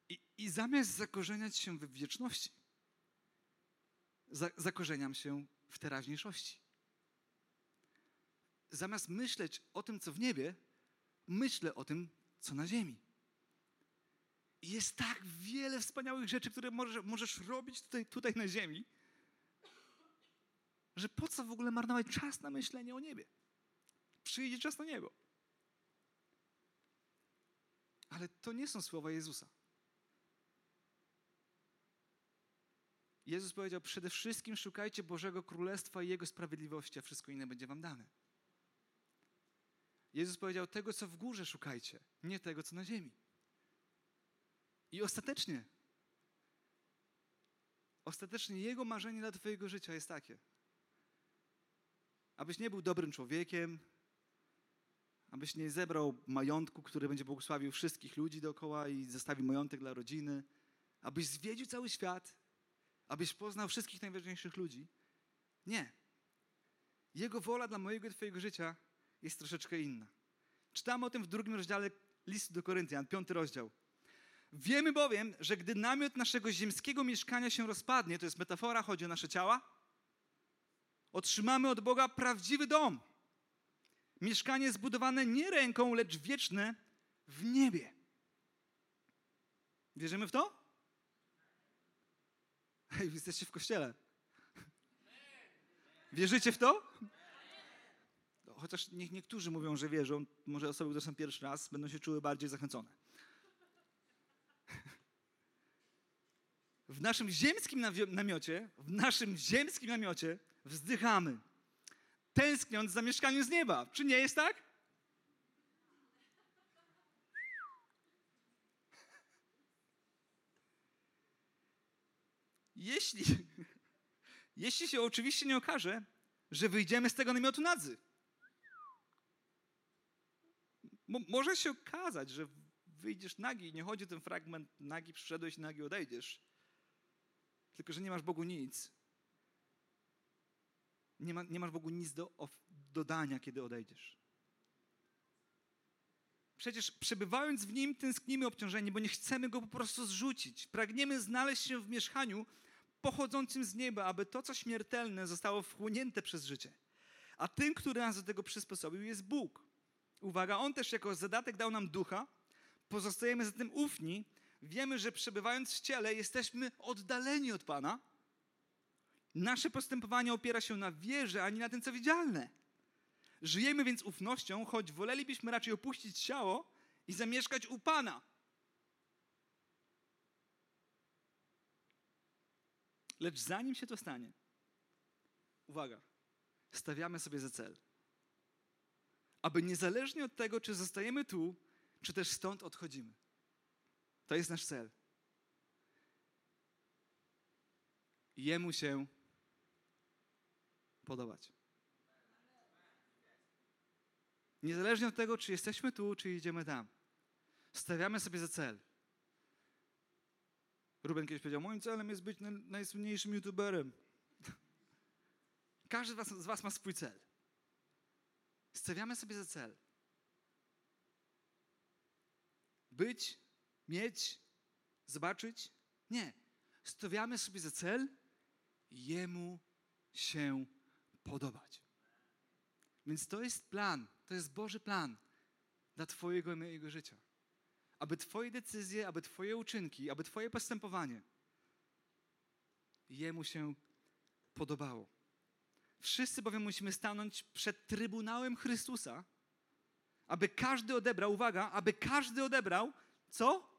I, 0.10 0.20
i 0.38 0.50
zamiast 0.50 0.92
zakorzeniać 0.92 1.58
się 1.58 1.78
w 1.78 1.92
wieczności, 1.92 2.50
za, 4.32 4.50
zakorzeniam 4.58 5.14
się 5.14 5.46
w 5.70 5.80
teraźniejszości. 5.80 6.60
Zamiast 8.72 9.10
myśleć 9.10 9.62
o 9.74 9.84
tym, 9.84 10.00
co 10.00 10.12
w 10.12 10.20
niebie, 10.20 10.56
myślę 11.28 11.76
o 11.76 11.86
tym, 11.86 12.10
co 12.40 12.56
na 12.56 12.68
ziemi. 12.68 13.02
Jest 14.62 14.96
tak 14.96 15.26
wiele 15.26 15.82
wspaniałych 15.82 16.30
rzeczy, 16.30 16.52
które 16.52 16.72
możesz, 16.72 17.04
możesz 17.04 17.38
robić 17.38 17.82
tutaj, 17.82 18.06
tutaj 18.06 18.34
na 18.36 18.48
ziemi, 18.48 18.86
że 20.96 21.10
po 21.10 21.28
co 21.28 21.44
w 21.44 21.52
ogóle 21.52 21.72
marnować 21.72 22.08
czas 22.08 22.42
na 22.42 22.50
myślenie 22.50 22.96
o 22.96 23.00
niebie? 23.00 23.26
Przyjdzie 24.24 24.60
czas 24.60 24.78
na 24.78 24.86
niebo. 24.86 25.12
Ale 28.10 28.30
to 28.30 28.52
nie 28.54 28.68
są 28.68 28.82
słowa 28.82 29.12
Jezusa. 29.12 29.48
Jezus 33.26 33.54
powiedział: 33.54 33.82
Przede 33.82 34.10
wszystkim 34.10 34.56
szukajcie 34.56 35.04
Bożego 35.04 35.44
Królestwa 35.44 36.04
i 36.04 36.08
Jego 36.08 36.26
sprawiedliwości, 36.26 37.00
a 37.00 37.02
wszystko 37.02 37.32
inne 37.32 37.48
będzie 37.48 37.68
Wam 37.68 37.82
dane. 37.82 38.06
Jezus 40.14 40.38
powiedział: 40.38 40.68
Tego, 40.68 40.94
co 40.94 41.08
w 41.08 41.16
górze 41.16 41.46
szukajcie, 41.46 42.00
nie 42.24 42.40
tego, 42.40 42.64
co 42.64 42.76
na 42.76 42.84
ziemi. 42.84 43.12
I 44.92 45.02
ostatecznie, 45.02 45.66
ostatecznie 48.06 48.62
Jego 48.62 48.86
marzenie 48.86 49.20
dla 49.20 49.32
Twojego 49.32 49.70
życia 49.70 49.94
jest 49.94 50.08
takie: 50.08 50.38
abyś 52.38 52.60
nie 52.60 52.70
był 52.70 52.82
dobrym 52.82 53.12
człowiekiem, 53.12 53.80
abyś 55.32 55.56
nie 55.56 55.72
zebrał 55.72 56.24
majątku, 56.28 56.82
który 56.82 57.08
będzie 57.08 57.26
błogosławił 57.26 57.72
wszystkich 57.72 58.18
ludzi 58.18 58.42
dookoła 58.42 58.88
i 58.88 59.06
zostawił 59.06 59.46
majątek 59.46 59.80
dla 59.80 59.94
rodziny, 59.94 60.44
abyś 61.02 61.28
zwiedził 61.28 61.66
cały 61.66 61.90
świat, 61.90 62.36
abyś 63.08 63.34
poznał 63.34 63.68
wszystkich 63.68 64.02
najważniejszych 64.02 64.58
ludzi. 64.58 64.88
Nie. 65.66 65.92
Jego 67.14 67.42
wola 67.42 67.68
dla 67.68 67.78
mojego 67.78 68.08
i 68.08 68.12
Twojego 68.12 68.40
życia 68.40 68.76
jest 69.22 69.40
troszeczkę 69.40 69.80
inna. 69.80 70.08
Czytamy 70.74 71.06
o 71.06 71.10
tym 71.10 71.24
w 71.24 71.28
drugim 71.28 71.56
rozdziale 71.56 71.92
listu 72.28 72.54
do 72.54 72.64
Koryntian, 72.64 73.08
piąty 73.08 73.34
rozdział. 73.34 73.72
Wiemy 74.54 74.94
bowiem, 74.94 75.36
że 75.40 75.58
gdy 75.58 75.76
namiot 75.76 76.18
naszego 76.18 76.52
ziemskiego 76.52 77.04
mieszkania 77.04 77.50
się 77.50 77.68
rozpadnie, 77.68 78.20
to 78.20 78.26
jest 78.26 78.40
metafora, 78.40 78.84
chodzi 78.84 79.06
o 79.06 79.08
nasze 79.08 79.28
ciała, 79.28 79.62
otrzymamy 81.12 81.70
od 81.70 81.80
Boga 81.80 82.10
prawdziwy 82.10 82.68
dom. 82.68 83.00
Mieszkanie 84.22 84.72
zbudowane 84.72 85.26
nie 85.26 85.50
ręką, 85.50 85.94
lecz 85.94 86.18
wieczne 86.18 86.76
w 87.28 87.44
niebie. 87.44 87.94
Wierzymy 89.96 90.28
w 90.28 90.32
to? 90.32 90.65
Hej, 92.98 93.14
jesteście 93.14 93.46
w 93.46 93.52
kościele. 93.52 93.94
Wierzycie 96.14 96.52
w 96.52 96.58
to? 96.58 96.94
Chociaż 98.56 98.92
niech 98.92 99.12
niektórzy 99.12 99.52
mówią, 99.52 99.76
że 99.76 99.90
wierzą, 99.90 100.26
może 100.46 100.70
osoby, 100.70 100.90
które 100.90 101.02
są 101.02 101.16
pierwszy 101.16 101.46
raz, 101.46 101.70
będą 101.70 101.88
się 101.88 102.00
czuły 102.00 102.22
bardziej 102.22 102.50
zachęcone. 102.50 102.90
W 106.90 107.02
naszym 107.02 107.30
ziemskim 107.30 107.86
namiocie, 108.08 108.70
w 108.78 108.92
naszym 108.92 109.38
ziemskim 109.38 109.90
namiocie 109.90 110.40
wzdychamy, 110.66 111.38
tęskniąc 112.34 112.92
za 112.92 113.02
mieszkaniem 113.02 113.44
z 113.44 113.50
nieba. 113.50 113.86
Czy 113.86 114.06
nie 114.06 114.18
jest 114.18 114.36
tak? 114.36 114.65
Jeśli, 122.86 123.24
jeśli 124.66 124.88
się 124.88 125.02
oczywiście 125.02 125.46
nie 125.46 125.58
okaże, 125.58 126.06
że 126.52 126.70
wyjdziemy 126.70 127.10
z 127.10 127.14
tego 127.14 127.34
namiotu 127.34 127.62
nadzy. 127.62 127.98
Mo, 131.08 131.20
może 131.28 131.56
się 131.56 131.72
okazać, 131.72 132.30
że 132.30 132.48
wyjdziesz 132.88 133.38
nagi 133.38 133.68
i 133.68 133.74
nie 133.74 133.84
chodzi 133.84 134.04
o 134.04 134.08
ten 134.08 134.22
fragment 134.22 134.70
nagi 134.80 135.14
przyszedłeś, 135.14 135.58
nagi 135.58 135.84
odejdziesz. 135.84 136.42
Tylko, 137.76 137.94
że 137.94 138.02
nie 138.02 138.10
masz 138.10 138.22
Bogu 138.22 138.44
nic. 138.44 138.92
Nie, 141.20 141.34
ma, 141.34 141.44
nie 141.44 141.60
masz 141.60 141.72
Bogu 141.72 141.90
nic 141.90 142.14
do 142.14 142.50
dodania, 142.70 143.40
kiedy 143.40 143.64
odejdziesz. 143.64 144.18
Przecież 146.58 146.92
przebywając 146.92 147.66
w 147.66 147.74
Nim 147.74 147.96
tęsknimy 147.96 148.48
obciążeni, 148.48 148.92
bo 148.92 149.00
nie 149.00 149.10
chcemy 149.10 149.50
Go 149.50 149.62
po 149.62 149.68
prostu 149.68 150.06
zrzucić. 150.06 150.68
Pragniemy 150.68 151.22
znaleźć 151.22 151.64
się 151.64 151.80
w 151.80 151.90
mieszkaniu 151.90 152.46
pochodzącym 153.06 153.66
z 153.66 153.76
nieba, 153.76 154.06
aby 154.06 154.26
to, 154.26 154.44
co 154.44 154.54
śmiertelne, 154.54 155.28
zostało 155.28 155.62
wchłonięte 155.62 156.22
przez 156.22 156.46
życie. 156.46 156.72
A 157.38 157.48
tym, 157.48 157.74
który 157.74 158.02
nas 158.02 158.16
do 158.16 158.24
tego 158.24 158.44
przysposobił, 158.44 159.02
jest 159.02 159.24
Bóg. 159.24 159.64
Uwaga, 160.22 160.58
On 160.58 160.74
też 160.74 160.92
jako 160.92 161.16
zadatek 161.16 161.58
dał 161.58 161.72
nam 161.72 161.90
ducha. 161.90 162.28
Pozostajemy 162.90 163.46
zatem 163.46 163.72
ufni. 163.74 164.26
Wiemy, 164.62 165.00
że 165.00 165.12
przebywając 165.12 165.74
w 165.74 165.82
ciele, 165.82 166.14
jesteśmy 166.14 166.72
oddaleni 166.80 167.52
od 167.52 167.64
Pana. 167.64 168.00
Nasze 169.36 169.70
postępowanie 169.70 170.34
opiera 170.34 170.62
się 170.62 170.78
na 170.78 170.92
wierze, 170.92 171.44
a 171.44 171.50
nie 171.50 171.60
na 171.60 171.70
tym, 171.70 171.82
co 171.82 171.92
widzialne. 171.92 172.50
Żyjemy 173.42 173.84
więc 173.84 174.04
ufnością, 174.04 174.66
choć 174.66 174.92
wolelibyśmy 174.92 175.52
raczej 175.52 175.74
opuścić 175.74 176.20
ciało 176.20 176.66
i 177.08 177.14
zamieszkać 177.14 177.68
u 177.68 177.80
Pana. 177.80 178.22
Lecz 183.20 183.40
zanim 183.40 183.76
się 183.76 183.88
to 183.88 183.98
stanie, 183.98 184.34
uwaga, 185.68 186.02
stawiamy 186.72 187.20
sobie 187.20 187.40
za 187.40 187.50
cel, 187.50 187.78
aby 189.42 189.64
niezależnie 189.64 190.26
od 190.26 190.36
tego, 190.36 190.62
czy 190.62 190.76
zostajemy 190.76 191.26
tu, 191.26 191.56
czy 192.02 192.14
też 192.14 192.28
stąd 192.32 192.64
odchodzimy. 192.64 193.14
To 194.28 194.36
jest 194.36 194.50
nasz 194.50 194.66
cel. 194.66 194.90
Jemu 198.38 198.74
się 198.74 199.06
podobać. 201.06 201.52
Niezależnie 204.64 205.08
od 205.08 205.16
tego, 205.16 205.38
czy 205.38 205.52
jesteśmy 205.52 205.92
tu, 205.92 206.16
czy 206.16 206.30
idziemy 206.32 206.66
tam. 206.66 206.88
Stawiamy 207.74 208.20
sobie 208.20 208.40
za 208.40 208.48
cel. 208.48 208.80
Ruben 211.06 211.28
kiedyś 211.28 211.42
powiedział, 211.42 211.62
moim 211.62 211.82
celem 211.82 212.10
jest 212.10 212.24
być 212.24 212.38
najsłynniejszym 212.68 213.34
youtuberem. 213.34 213.92
Każdy 215.90 216.14
z 216.14 216.18
was, 216.18 216.28
z 216.28 216.46
was 216.46 216.64
ma 216.64 216.72
swój 216.72 216.94
cel. 216.94 217.20
Stawiamy 218.74 219.16
sobie 219.16 219.36
za 219.36 219.46
cel. 219.46 219.76
Być, 222.92 223.40
mieć, 223.88 224.40
zobaczyć? 225.06 225.72
Nie. 226.10 226.34
Stawiamy 226.84 227.38
sobie 227.38 227.60
za 227.60 227.72
cel 227.72 228.08
Jemu 228.92 229.60
się 230.14 230.66
podobać. 231.24 231.82
Więc 233.06 233.28
to 233.28 233.42
jest 233.42 233.70
plan, 233.70 234.08
to 234.28 234.34
jest 234.34 234.54
Boży 234.54 234.80
plan 234.80 235.18
dla 235.96 236.06
Twojego 236.06 236.54
i 236.54 236.56
mojego 236.56 236.90
życia 236.90 237.18
aby 238.06 238.18
Twoje 238.18 238.52
decyzje, 238.52 239.08
aby 239.08 239.22
Twoje 239.22 239.58
uczynki, 239.58 240.10
aby 240.10 240.24
Twoje 240.24 240.50
postępowanie 240.50 241.22
Jemu 243.10 243.44
się 243.44 243.74
podobało. 244.54 245.08
Wszyscy 246.00 246.42
bowiem 246.42 246.62
musimy 246.62 246.92
stanąć 246.92 247.44
przed 247.44 247.88
Trybunałem 247.88 248.56
Chrystusa, 248.56 249.24
aby 250.28 250.50
każdy 250.50 250.96
odebrał, 250.96 251.34
uwaga, 251.34 251.72
aby 251.72 251.94
każdy 251.94 252.44
odebrał, 252.44 252.94
co? 253.30 253.70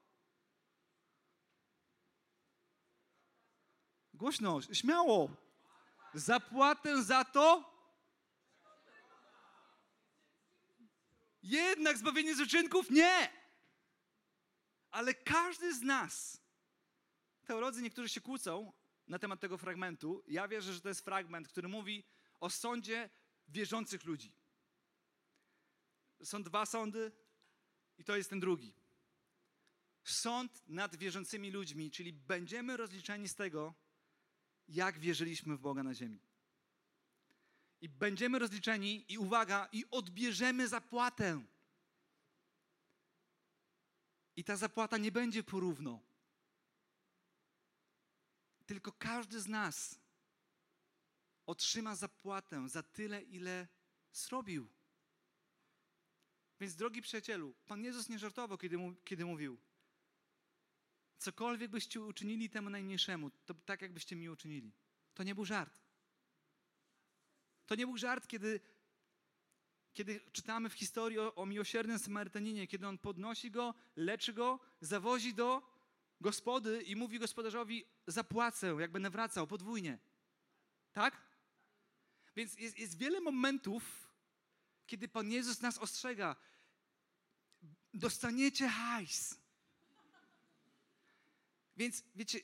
Głośno, 4.14 4.62
śmiało. 4.62 5.30
Zapłatę 6.14 7.02
za 7.02 7.24
to. 7.24 7.72
Jednak 11.42 11.98
zbawienie 11.98 12.34
z 12.34 12.40
uczynków 12.40 12.90
nie. 12.90 13.36
Ale 14.96 15.14
każdy 15.14 15.74
z 15.74 15.82
nas, 15.82 16.40
teolodzy 17.44 17.82
niektórzy 17.82 18.09
się 18.09 18.20
kłócą 18.20 18.72
na 19.09 19.18
temat 19.18 19.40
tego 19.40 19.59
fragmentu. 19.59 20.24
Ja 20.26 20.48
wierzę, 20.48 20.72
że 20.72 20.80
to 20.80 20.88
jest 20.88 21.04
fragment, 21.04 21.48
który 21.48 21.68
mówi 21.68 22.04
o 22.40 22.50
sądzie 22.50 23.11
wierzących 23.48 24.04
ludzi. 24.04 24.32
Są 26.22 26.42
dwa 26.42 26.66
sądy 26.66 27.12
i 27.98 28.04
to 28.04 28.16
jest 28.16 28.30
ten 28.30 28.40
drugi. 28.40 28.74
Sąd 30.04 30.62
nad 30.68 30.96
wierzącymi 30.96 31.50
ludźmi, 31.50 31.90
czyli 31.90 32.12
będziemy 32.12 32.76
rozliczeni 32.76 33.28
z 33.28 33.35
tego, 33.35 33.74
jak 34.68 34.98
wierzyliśmy 34.98 35.56
w 35.56 35.61
Boga 35.61 35.82
na 35.82 35.94
ziemi. 35.94 36.20
I 37.80 37.88
będziemy 37.88 38.38
rozliczeni, 38.38 39.04
i 39.09 39.18
uwaga, 39.18 39.68
i 39.72 39.85
odbierzemy 39.90 40.68
zapłatę. 40.68 41.44
I 44.37 44.44
ta 44.44 44.57
zapłata 44.57 44.99
nie 44.99 45.12
będzie 45.12 45.42
porówno. 45.42 46.01
Tylko 48.66 48.92
każdy 48.92 49.40
z 49.40 49.49
nas 49.49 49.99
otrzyma 51.46 51.96
zapłatę 51.96 52.68
za 52.68 52.83
tyle, 52.83 53.22
ile 53.22 53.68
zrobił. 54.12 54.68
Więc 56.61 56.77
drogi 56.77 57.03
przyjacielu, 57.03 57.55
Pan 57.66 57.85
Jezus 57.85 58.09
nie 58.09 58.18
żartował, 58.18 58.59
kiedy, 58.59 58.79
mu, 58.79 58.94
kiedy 58.94 59.25
mówił 59.25 59.59
cokolwiek 61.18 61.70
byście 61.70 62.01
uczynili 62.01 62.51
temu 62.51 62.70
najmniejszemu, 62.70 63.31
to 63.31 63.55
tak 63.55 63.83
jakbyście 63.83 64.16
mi 64.16 64.29
uczynili. 64.29 64.72
To 65.14 65.22
nie 65.22 65.35
był 65.35 65.44
żart. 65.44 65.81
To 67.66 67.75
nie 67.75 67.87
był 67.87 67.96
żart, 67.96 68.27
kiedy, 68.27 68.61
kiedy 69.96 70.20
czytamy 70.32 70.68
w 70.68 70.74
historii 70.74 71.18
o, 71.18 71.35
o 71.35 71.46
miłosiernym 71.46 71.98
Samarytaninie, 71.98 72.66
kiedy 72.66 72.87
on 72.87 72.98
podnosi 72.98 73.50
go, 73.50 73.74
leczy 73.96 74.32
go, 74.32 74.61
zawozi 74.80 75.35
do 75.35 75.62
gospody 76.20 76.82
i 76.82 76.96
mówi 76.96 77.18
gospodarzowi: 77.18 77.85
Zapłacę, 78.06 78.76
jak 78.80 78.90
będę 78.90 79.11
wracał 79.11 79.46
podwójnie. 79.46 79.98
Tak? 80.92 81.22
Więc 82.37 82.59
jest, 82.59 82.78
jest 82.78 82.98
wiele 82.98 83.20
momentów, 83.20 84.11
kiedy 84.87 85.09
Pan 85.09 85.30
Jezus 85.30 85.61
nas 85.61 85.78
ostrzega. 85.78 86.37
Dostaniecie 87.94 88.68
hajs. 88.68 89.40
Więc 91.76 92.04
wiecie, 92.14 92.40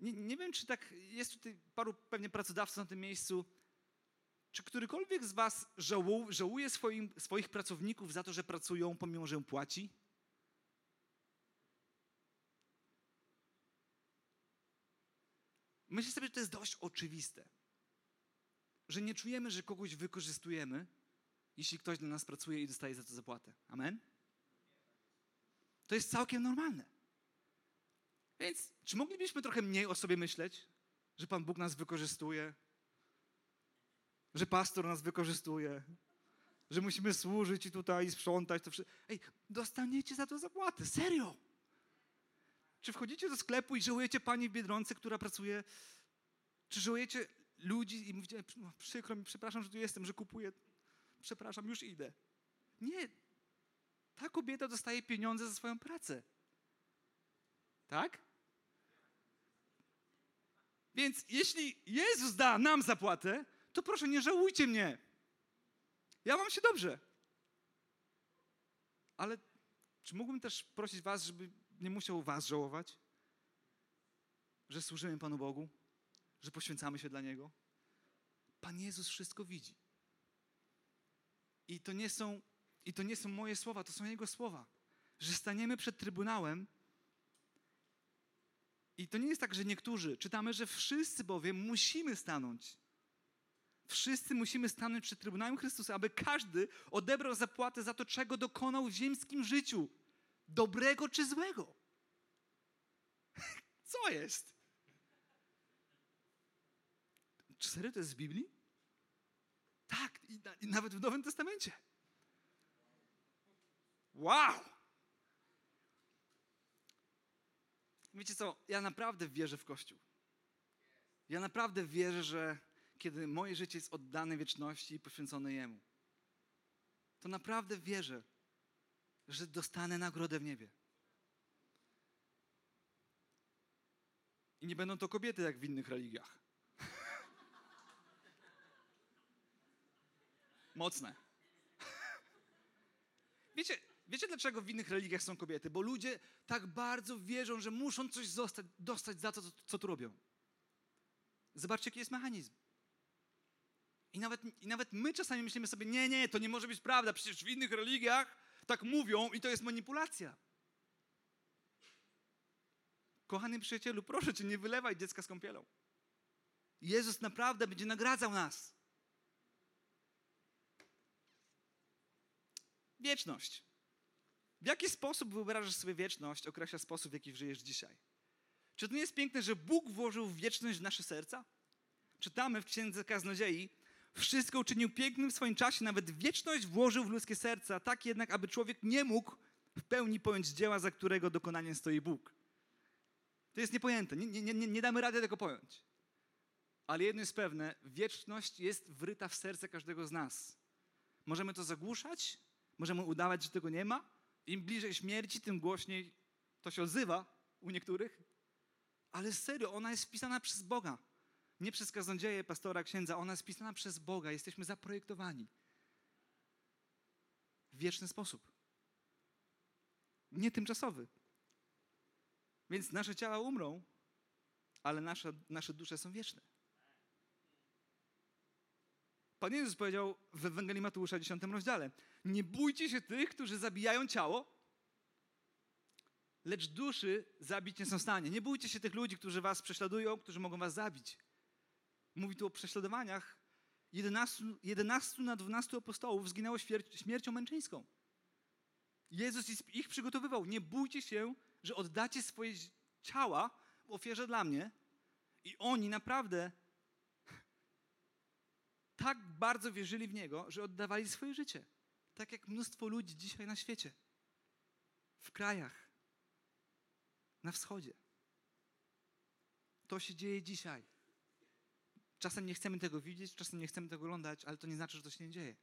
nie, 0.00 0.12
nie 0.12 0.36
wiem, 0.36 0.52
czy 0.52 0.66
tak 0.66 0.94
jest 1.10 1.32
tutaj 1.32 1.56
paru 1.74 1.94
pewnie 1.94 2.28
pracodawców 2.28 2.76
na 2.76 2.86
tym 2.86 3.00
miejscu. 3.00 3.44
Czy 4.52 4.62
którykolwiek 4.62 5.24
z 5.24 5.32
Was 5.32 5.66
żału, 5.76 6.32
żałuje 6.32 6.70
swoim, 6.70 7.14
swoich 7.18 7.48
pracowników 7.48 8.12
za 8.12 8.22
to, 8.22 8.32
że 8.32 8.44
pracują, 8.44 8.96
pomimo 8.96 9.26
że 9.26 9.40
płaci? 9.40 9.90
Myślę 15.88 16.12
sobie, 16.12 16.26
że 16.26 16.32
to 16.32 16.40
jest 16.40 16.52
dość 16.52 16.76
oczywiste. 16.80 17.48
Że 18.88 19.02
nie 19.02 19.14
czujemy, 19.14 19.50
że 19.50 19.62
kogoś 19.62 19.96
wykorzystujemy, 19.96 20.86
jeśli 21.56 21.78
ktoś 21.78 21.98
dla 21.98 22.08
nas 22.08 22.24
pracuje 22.24 22.62
i 22.62 22.66
dostaje 22.66 22.94
za 22.94 23.04
to 23.04 23.14
zapłatę. 23.14 23.52
Amen? 23.68 24.00
To 25.86 25.94
jest 25.94 26.10
całkiem 26.10 26.42
normalne. 26.42 26.84
Więc 28.40 28.72
czy 28.84 28.96
moglibyśmy 28.96 29.42
trochę 29.42 29.62
mniej 29.62 29.86
o 29.86 29.94
sobie 29.94 30.16
myśleć, 30.16 30.66
że 31.16 31.26
Pan 31.26 31.44
Bóg 31.44 31.58
nas 31.58 31.74
wykorzystuje, 31.74 32.54
że 34.34 34.46
pastor 34.46 34.84
nas 34.84 35.02
wykorzystuje, 35.02 35.82
że 36.70 36.80
musimy 36.80 37.14
służyć 37.14 37.66
i 37.66 37.70
tutaj 37.70 38.10
sprzątać 38.10 38.62
to 38.62 38.70
wszystko. 38.70 38.94
Ej, 39.08 39.20
dostaniecie 39.50 40.14
za 40.14 40.26
to 40.26 40.38
zapłatę, 40.38 40.86
serio. 40.86 41.36
Czy 42.80 42.92
wchodzicie 42.92 43.28
do 43.28 43.36
sklepu 43.36 43.76
i 43.76 43.82
żałujecie 43.82 44.20
pani 44.20 44.48
w 44.48 44.52
Biedronce, 44.52 44.94
która 44.94 45.18
pracuje? 45.18 45.64
Czy 46.68 46.80
żałujecie 46.80 47.26
ludzi 47.58 48.10
i 48.10 48.14
mówicie, 48.14 48.44
no, 48.56 48.72
przykro 48.78 49.16
mi, 49.16 49.24
przepraszam, 49.24 49.62
że 49.62 49.70
tu 49.70 49.78
jestem, 49.78 50.04
że 50.04 50.12
kupuję, 50.12 50.52
przepraszam, 51.20 51.66
już 51.66 51.82
idę. 51.82 52.12
Nie. 52.80 53.08
Ta 54.14 54.28
kobieta 54.28 54.68
dostaje 54.68 55.02
pieniądze 55.02 55.48
za 55.48 55.54
swoją 55.54 55.78
pracę. 55.78 56.22
Tak? 57.88 58.18
Więc 60.94 61.24
jeśli 61.28 61.76
Jezus 61.86 62.34
da 62.34 62.58
nam 62.58 62.82
zapłatę, 62.82 63.44
to 63.78 63.82
proszę 63.82 64.08
nie 64.08 64.22
żałujcie 64.22 64.66
mnie. 64.66 64.98
Ja 66.24 66.36
mam 66.36 66.50
się 66.50 66.60
dobrze. 66.60 66.98
Ale 69.16 69.38
czy 70.02 70.14
mógłbym 70.14 70.40
też 70.40 70.64
prosić 70.64 71.00
Was, 71.00 71.22
żeby 71.22 71.50
nie 71.80 71.90
musiał 71.90 72.22
Was 72.22 72.46
żałować? 72.46 72.98
Że 74.68 74.82
służymy 74.82 75.18
Panu 75.18 75.38
Bogu? 75.38 75.68
Że 76.42 76.50
poświęcamy 76.50 76.98
się 76.98 77.08
dla 77.10 77.20
Niego? 77.20 77.50
Pan 78.60 78.80
Jezus 78.80 79.08
wszystko 79.08 79.44
widzi. 79.44 79.74
I 81.68 81.80
to 81.80 81.92
nie 81.92 82.10
są, 82.10 82.42
i 82.84 82.94
to 82.94 83.02
nie 83.02 83.16
są 83.16 83.28
moje 83.28 83.56
słowa, 83.56 83.84
to 83.84 83.92
są 83.92 84.04
Jego 84.04 84.26
słowa. 84.26 84.66
Że 85.18 85.32
staniemy 85.32 85.76
przed 85.76 85.98
Trybunałem 85.98 86.66
i 88.96 89.08
to 89.08 89.18
nie 89.18 89.28
jest 89.28 89.40
tak, 89.40 89.54
że 89.54 89.64
niektórzy. 89.64 90.16
Czytamy, 90.16 90.52
że 90.52 90.66
wszyscy 90.66 91.24
bowiem 91.24 91.56
musimy 91.56 92.16
stanąć. 92.16 92.78
Wszyscy 93.88 94.34
musimy 94.34 94.68
stanąć 94.68 95.04
przed 95.04 95.20
Trybunałem 95.20 95.56
Chrystusa, 95.56 95.94
aby 95.94 96.10
każdy 96.10 96.68
odebrał 96.90 97.34
zapłatę 97.34 97.82
za 97.82 97.94
to, 97.94 98.04
czego 98.04 98.36
dokonał 98.36 98.86
w 98.86 98.90
ziemskim 98.90 99.44
życiu. 99.44 99.88
Dobrego 100.48 101.08
czy 101.08 101.26
złego. 101.26 101.74
Co 103.90 104.08
jest? 104.08 104.54
Czy 107.58 107.68
serio 107.68 107.92
to 107.92 107.98
jest 107.98 108.10
z 108.10 108.14
Biblii? 108.14 108.50
Tak, 109.86 110.20
i, 110.28 110.40
i 110.60 110.66
nawet 110.66 110.94
w 110.94 111.00
Nowym 111.00 111.22
Testamencie. 111.22 111.72
Wow! 114.14 114.60
Wiecie 118.14 118.34
co, 118.34 118.56
ja 118.68 118.80
naprawdę 118.80 119.28
wierzę 119.28 119.56
w 119.56 119.64
Kościół. 119.64 119.98
Ja 121.28 121.40
naprawdę 121.40 121.86
wierzę, 121.86 122.22
że 122.22 122.58
kiedy 122.98 123.26
moje 123.26 123.56
życie 123.56 123.78
jest 123.78 123.94
oddane 123.94 124.36
wieczności 124.36 124.94
i 124.94 125.00
poświęcone 125.00 125.52
Jemu, 125.52 125.80
to 127.20 127.28
naprawdę 127.28 127.78
wierzę, 127.78 128.22
że 129.28 129.46
dostanę 129.46 129.98
nagrodę 129.98 130.38
w 130.38 130.42
niebie. 130.42 130.68
I 134.60 134.66
nie 134.66 134.76
będą 134.76 134.98
to 134.98 135.08
kobiety 135.08 135.42
jak 135.42 135.58
w 135.58 135.64
innych 135.64 135.88
religiach. 135.88 136.38
Mocne. 140.74 141.14
Wiecie, 143.56 143.78
Wiecie, 144.08 144.28
dlaczego 144.28 144.62
w 144.62 144.68
innych 144.68 144.88
religiach 144.88 145.22
są 145.22 145.36
kobiety? 145.36 145.70
Bo 145.70 145.80
ludzie 145.80 146.20
tak 146.46 146.66
bardzo 146.66 147.20
wierzą, 147.20 147.60
że 147.60 147.70
muszą 147.70 148.08
coś 148.08 148.28
zostać, 148.28 148.66
dostać 148.78 149.20
za 149.20 149.32
to, 149.32 149.42
co, 149.42 149.50
co 149.66 149.78
tu 149.78 149.86
robią. 149.86 150.12
Zobaczcie, 151.54 151.90
jaki 151.90 151.98
jest 151.98 152.10
mechanizm. 152.10 152.52
I 154.12 154.18
nawet, 154.18 154.40
I 154.62 154.66
nawet 154.66 154.92
my 154.92 155.12
czasami 155.12 155.42
myślimy 155.42 155.66
sobie, 155.66 155.86
nie, 155.86 156.08
nie, 156.08 156.28
to 156.28 156.38
nie 156.38 156.48
może 156.48 156.68
być 156.68 156.80
prawda, 156.80 157.12
przecież 157.12 157.44
w 157.44 157.48
innych 157.48 157.72
religiach 157.72 158.36
tak 158.66 158.82
mówią 158.82 159.30
i 159.32 159.40
to 159.40 159.48
jest 159.48 159.62
manipulacja. 159.62 160.36
Kochany 163.26 163.60
przyjacielu, 163.60 164.02
proszę 164.02 164.34
cię, 164.34 164.44
nie 164.44 164.58
wylewaj 164.58 164.96
dziecka 164.96 165.22
z 165.22 165.26
kąpielą. 165.26 165.66
Jezus 166.80 167.20
naprawdę 167.20 167.66
będzie 167.66 167.86
nagradzał 167.86 168.30
nas. 168.30 168.74
Wieczność. 173.00 173.64
W 174.60 174.66
jaki 174.66 174.90
sposób 174.90 175.32
wyobrażasz 175.32 175.74
sobie 175.74 175.94
wieczność, 175.94 176.46
określa 176.46 176.78
sposób, 176.78 177.10
w 177.10 177.14
jaki 177.14 177.36
żyjesz 177.36 177.58
dzisiaj. 177.58 177.96
Czy 178.76 178.88
to 178.88 178.94
nie 178.94 179.00
jest 179.00 179.14
piękne, 179.14 179.42
że 179.42 179.56
Bóg 179.56 179.90
włożył 179.90 180.30
wieczność 180.30 180.78
w 180.78 180.82
nasze 180.82 181.02
serca? 181.02 181.44
Czytamy 182.20 182.62
w 182.62 182.64
Księdze 182.64 183.04
Kaznodziei, 183.04 183.70
wszystko 184.18 184.58
uczynił 184.58 184.90
pięknym 184.90 185.30
w 185.30 185.34
swoim 185.34 185.54
czasie, 185.54 185.84
nawet 185.84 186.10
wieczność 186.10 186.66
włożył 186.66 187.04
w 187.04 187.10
ludzkie 187.10 187.36
serca, 187.36 187.80
tak 187.80 188.06
jednak, 188.06 188.30
aby 188.30 188.48
człowiek 188.48 188.78
nie 188.82 189.04
mógł 189.04 189.36
w 189.76 189.82
pełni 189.82 190.20
pojąć 190.20 190.48
dzieła, 190.48 190.78
za 190.78 190.90
którego 190.90 191.30
dokonaniem 191.30 191.74
stoi 191.74 192.00
Bóg. 192.00 192.34
To 193.52 193.60
jest 193.60 193.72
niepojęte, 193.72 194.16
nie, 194.16 194.26
nie, 194.26 194.54
nie, 194.54 194.66
nie 194.68 194.82
damy 194.82 195.00
rady 195.00 195.20
tego 195.20 195.36
pojąć. 195.36 195.82
Ale 196.86 197.04
jedno 197.04 197.22
jest 197.22 197.36
pewne, 197.36 197.74
wieczność 197.84 198.60
jest 198.60 198.90
wryta 198.90 199.28
w 199.28 199.34
serce 199.34 199.68
każdego 199.68 200.06
z 200.06 200.12
nas. 200.12 200.58
Możemy 201.26 201.54
to 201.54 201.64
zagłuszać, 201.64 202.38
możemy 202.78 203.02
udawać, 203.02 203.42
że 203.42 203.50
tego 203.50 203.70
nie 203.70 203.84
ma, 203.84 204.10
im 204.46 204.62
bliżej 204.62 204.94
śmierci, 204.94 205.40
tym 205.40 205.60
głośniej 205.60 206.14
to 206.60 206.70
się 206.70 206.82
odzywa 206.82 207.24
u 207.60 207.70
niektórych. 207.70 208.22
Ale 209.12 209.32
serio, 209.32 209.72
ona 209.72 209.90
jest 209.90 210.04
wpisana 210.04 210.40
przez 210.40 210.62
Boga. 210.62 210.98
Nie 211.60 211.72
przez 211.72 211.92
kaznodzieję, 211.92 212.44
pastora, 212.44 212.82
księdza. 212.82 213.16
Ona 213.16 213.32
jest 213.32 213.42
wpisana 213.42 213.72
przez 213.72 213.98
Boga. 213.98 214.32
Jesteśmy 214.32 214.64
zaprojektowani. 214.64 215.48
W 217.72 217.78
wieczny 217.78 218.08
sposób. 218.08 218.52
Nie 220.32 220.50
tymczasowy. 220.50 221.08
Więc 222.70 222.92
nasze 222.92 223.14
ciała 223.14 223.38
umrą, 223.38 223.82
ale 224.82 225.00
nasze, 225.00 225.32
nasze 225.48 225.74
dusze 225.74 225.98
są 225.98 226.12
wieczne. 226.12 226.42
Pan 229.38 229.52
Jezus 229.52 229.76
powiedział 229.76 230.18
w 230.32 230.46
Ewangelii 230.46 230.82
Mateusza 230.82 231.18
10 231.18 231.42
rozdziale: 231.42 231.90
Nie 232.24 232.44
bójcie 232.44 232.88
się 232.88 233.00
tych, 233.00 233.30
którzy 233.30 233.58
zabijają 233.58 234.06
ciało, 234.06 234.58
lecz 236.44 236.66
duszy 236.66 237.24
zabić 237.40 237.78
nie 237.78 237.86
są 237.86 237.98
w 237.98 238.02
stanie. 238.02 238.30
Nie 238.30 238.42
bójcie 238.42 238.68
się 238.68 238.80
tych 238.80 238.94
ludzi, 238.94 239.16
którzy 239.16 239.40
was 239.40 239.62
prześladują, 239.62 240.18
którzy 240.18 240.40
mogą 240.40 240.58
was 240.58 240.74
zabić. 240.74 241.18
Mówi 242.14 242.36
tu 242.36 242.46
o 242.46 242.50
prześladowaniach. 242.50 243.38
11, 243.92 244.44
11 244.64 245.22
na 245.22 245.36
12 245.36 245.76
apostołów 245.76 246.28
zginęło 246.28 246.58
śmiercią 246.90 247.32
męczeńską. 247.32 247.86
Jezus 249.10 249.62
ich 249.72 249.88
przygotowywał. 249.88 250.44
Nie 250.44 250.60
bójcie 250.60 251.02
się, 251.02 251.34
że 251.62 251.74
oddacie 251.74 252.22
swoje 252.22 252.54
ciała 253.02 253.50
w 253.86 253.92
ofierze 253.92 254.26
dla 254.26 254.44
mnie. 254.44 254.70
I 255.44 255.56
oni 255.58 255.88
naprawdę 255.88 256.52
tak 258.96 259.18
bardzo 259.24 259.72
wierzyli 259.72 260.08
w 260.08 260.14
Niego, 260.14 260.50
że 260.50 260.62
oddawali 260.62 261.08
swoje 261.08 261.34
życie. 261.34 261.64
Tak 262.14 262.32
jak 262.32 262.48
mnóstwo 262.48 262.88
ludzi 262.88 263.16
dzisiaj 263.16 263.46
na 263.46 263.56
świecie, 263.56 263.92
w 265.20 265.32
krajach, 265.32 265.90
na 267.42 267.52
wschodzie. 267.52 267.94
To 269.86 270.00
się 270.00 270.14
dzieje 270.14 270.42
dzisiaj. 270.42 270.84
Czasem 272.18 272.46
nie 272.46 272.54
chcemy 272.54 272.78
tego 272.78 273.00
widzieć, 273.00 273.34
czasem 273.34 273.60
nie 273.60 273.66
chcemy 273.66 273.88
tego 273.88 274.04
oglądać, 274.04 274.44
ale 274.44 274.56
to 274.56 274.66
nie 274.66 274.76
znaczy, 274.76 274.96
że 274.96 275.02
to 275.02 275.10
się 275.10 275.24
nie 275.24 275.30
dzieje. 275.30 275.56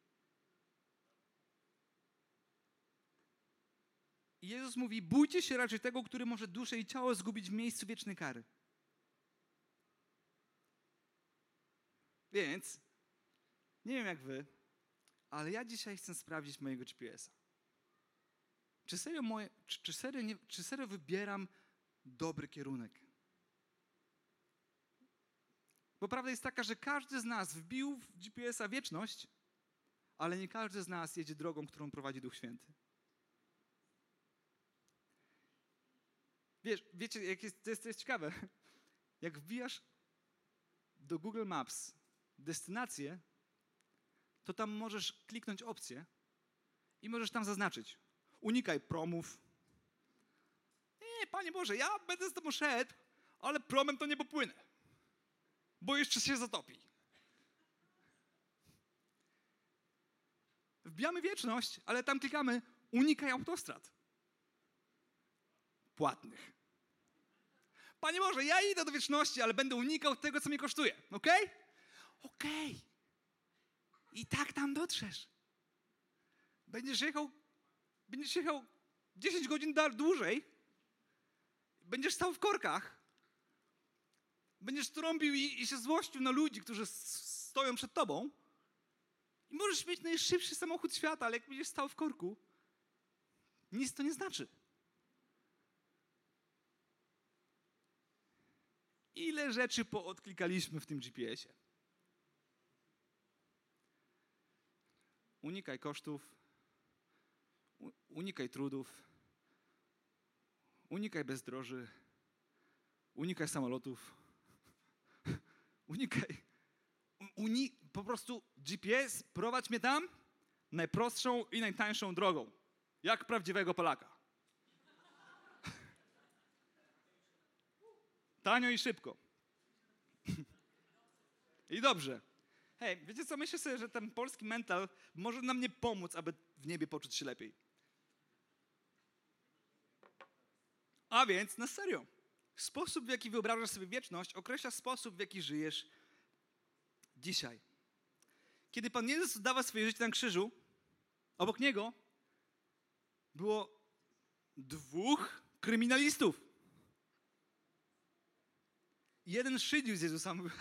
I 4.42 4.48
Jezus 4.48 4.76
mówi: 4.76 5.02
bójcie 5.02 5.42
się 5.42 5.58
raczej 5.58 5.80
tego, 5.80 6.04
który 6.04 6.26
może 6.26 6.48
duszę 6.48 6.78
i 6.78 6.86
ciało 6.86 7.16
zgubić 7.16 7.50
w 7.50 7.54
miejscu 7.54 7.86
wiecznej 7.86 8.16
kary. 8.16 8.44
Więc 12.32 12.80
nie 13.86 13.94
wiem 13.94 14.06
jak 14.06 14.20
wy, 14.20 14.46
ale 15.30 15.52
ja 15.52 15.66
dzisiaj 15.66 15.98
chcę 15.98 16.16
sprawdzić 16.16 16.62
mojego 16.62 16.84
GPS-a. 16.86 17.32
Czy 18.86 18.98
serio, 18.98 19.22
moje, 19.22 19.50
czy, 19.66 19.82
czy, 19.82 19.94
serio 19.94 20.22
nie, 20.22 20.36
czy 20.48 20.64
serio 20.64 20.88
wybieram 20.88 21.48
dobry 22.06 22.48
kierunek? 22.48 23.05
Bo 26.00 26.08
prawda 26.08 26.30
jest 26.30 26.44
taka, 26.44 26.64
że 26.64 26.76
każdy 26.76 27.22
z 27.22 27.26
nas 27.26 27.54
wbił 27.54 27.98
w 27.98 28.18
GPS-a 28.18 28.70
wieczność, 28.70 29.28
ale 30.18 30.38
nie 30.38 30.48
każdy 30.48 30.84
z 30.84 30.88
nas 30.88 31.16
jedzie 31.16 31.36
drogą, 31.36 31.68
którą 31.68 31.92
prowadzi 31.92 32.22
Duch 32.22 32.36
Święty. 32.36 32.74
Wiesz, 36.64 36.84
wiecie, 36.94 37.24
jak 37.24 37.44
jest, 37.44 37.64
to, 37.64 37.70
jest, 37.70 37.82
to 37.82 37.90
jest 37.90 38.00
ciekawe. 38.00 38.34
Jak 39.22 39.40
wbijasz 39.40 39.82
do 41.00 41.20
Google 41.20 41.46
Maps 41.46 41.94
destynację, 42.38 43.20
to 44.44 44.54
tam 44.54 44.72
możesz 44.72 45.14
kliknąć 45.14 45.64
opcję 45.64 46.06
i 47.02 47.10
możesz 47.10 47.32
tam 47.32 47.46
zaznaczyć. 47.46 48.00
Unikaj 48.42 48.80
promów. 48.80 49.38
Nie, 51.02 51.28
Panie 51.28 51.52
Boże, 51.52 51.78
ja 51.78 52.00
będę 52.08 52.30
z 52.30 52.34
tobą 52.34 52.52
szedł, 52.52 52.94
ale 53.40 53.60
promem 53.60 53.98
to 53.98 54.06
nie 54.06 54.18
popłynę, 54.18 54.54
bo 55.86 55.98
jeszcze 55.98 56.22
się 56.22 56.38
zatopi. 56.38 56.80
Wbijamy 60.86 61.22
wieczność, 61.22 61.80
ale 61.86 62.04
tam 62.04 62.20
klikamy 62.20 62.62
unikaj 62.92 63.32
autostrad 63.32 63.92
płatnych. 65.96 66.52
Panie 68.00 68.20
Boże, 68.20 68.46
ja 68.46 68.62
idę 68.62 68.86
do 68.86 68.92
wieczności, 68.92 69.42
ale 69.42 69.54
będę 69.54 69.76
unikał 69.76 70.16
tego, 70.16 70.42
co 70.42 70.50
mnie 70.50 70.58
kosztuje. 70.58 70.96
Ok? 71.12 71.28
Okej. 72.22 72.82
I 74.12 74.26
tak 74.26 74.54
tam 74.54 74.74
dotrzesz. 74.74 75.28
Będziesz 76.68 77.02
jechał, 77.02 77.32
będziesz 78.08 78.36
jechał 78.36 78.66
10 79.16 79.48
godzin 79.48 79.74
dłużej. 79.94 80.46
Będziesz 81.82 82.14
stał 82.14 82.34
w 82.34 82.40
korkach. 82.40 82.95
Będziesz 84.66 84.90
trąbił 84.90 85.34
i, 85.34 85.62
i 85.62 85.68
się 85.68 85.78
złościł 85.78 86.22
na 86.22 86.32
ludzi, 86.32 86.62
którzy 86.62 86.86
stoją 86.86 87.76
przed 87.76 87.94
tobą. 87.94 88.30
I 89.50 89.56
możesz 89.56 89.86
mieć 89.86 90.02
najszybszy 90.02 90.56
samochód 90.56 90.96
świata, 90.96 91.26
ale 91.26 91.38
jak 91.38 91.48
będziesz 91.48 91.68
stał 91.68 91.90
w 91.90 91.96
korku, 91.96 92.38
nic 93.72 93.94
to 93.94 94.04
nie 94.04 94.14
znaczy. 94.14 94.48
Ile 99.16 99.54
rzeczy 99.54 99.86
poodklikaliśmy 99.86 100.80
w 100.80 100.86
tym 100.86 101.00
GPS-ie? 101.00 101.56
Unikaj 105.42 105.80
kosztów, 105.80 106.36
unikaj 108.10 108.50
trudów, 108.50 108.88
unikaj 110.90 111.24
bezdroży, 111.24 111.88
unikaj 113.14 113.48
samolotów, 113.48 114.25
unikaj. 115.88 116.44
Uni, 117.36 117.72
po 117.92 118.04
prostu 118.04 118.44
GPS 118.58 119.24
prowadź 119.24 119.70
mnie 119.70 119.80
tam 119.80 120.10
najprostszą 120.72 121.46
i 121.52 121.62
najtańszą 121.62 122.16
drogą, 122.16 122.52
jak 123.04 123.26
prawdziwego 123.26 123.74
Polaka. 123.74 124.16
Tanio 128.44 128.70
i 128.70 128.78
szybko. 128.78 129.18
I 131.70 131.82
dobrze. 131.82 132.22
Hej, 132.80 133.06
wiecie 133.06 133.26
co? 133.26 133.38
Myślę 133.38 133.60
sobie, 133.60 133.78
że 133.78 133.90
ten 133.90 134.12
polski 134.12 134.46
mental 134.46 134.90
może 135.16 135.42
nam 135.42 135.60
nie 135.60 135.70
pomóc, 135.70 136.16
aby 136.16 136.34
w 136.58 136.68
niebie 136.68 136.88
poczuć 136.88 137.16
się 137.16 137.26
lepiej. 137.26 137.56
A 141.10 141.26
więc, 141.26 141.58
na 141.58 141.68
serio, 141.68 142.06
sposób, 142.62 143.06
w 143.06 143.10
jaki 143.10 143.30
wyobrażasz 143.30 143.70
sobie 143.70 143.88
wieczność, 143.88 144.34
określa 144.34 144.72
sposób, 144.72 145.16
w 145.16 145.20
jaki 145.20 145.42
żyjesz 145.42 145.90
dzisiaj. 147.18 147.60
Kiedy 148.72 148.90
Pan 148.90 149.10
Jezus 149.10 149.42
dawał 149.42 149.64
swoje 149.64 149.86
życie 149.86 150.04
na 150.04 150.10
krzyżu, 150.10 150.52
obok 151.38 151.60
Niego 151.60 151.94
było 153.36 153.82
dwóch 154.58 155.44
kryminalistów. 155.62 156.42
Jeden 159.26 159.60
szydził 159.60 159.96
z 159.98 160.02
Jezusa, 160.02 160.34
mówił, 160.36 160.52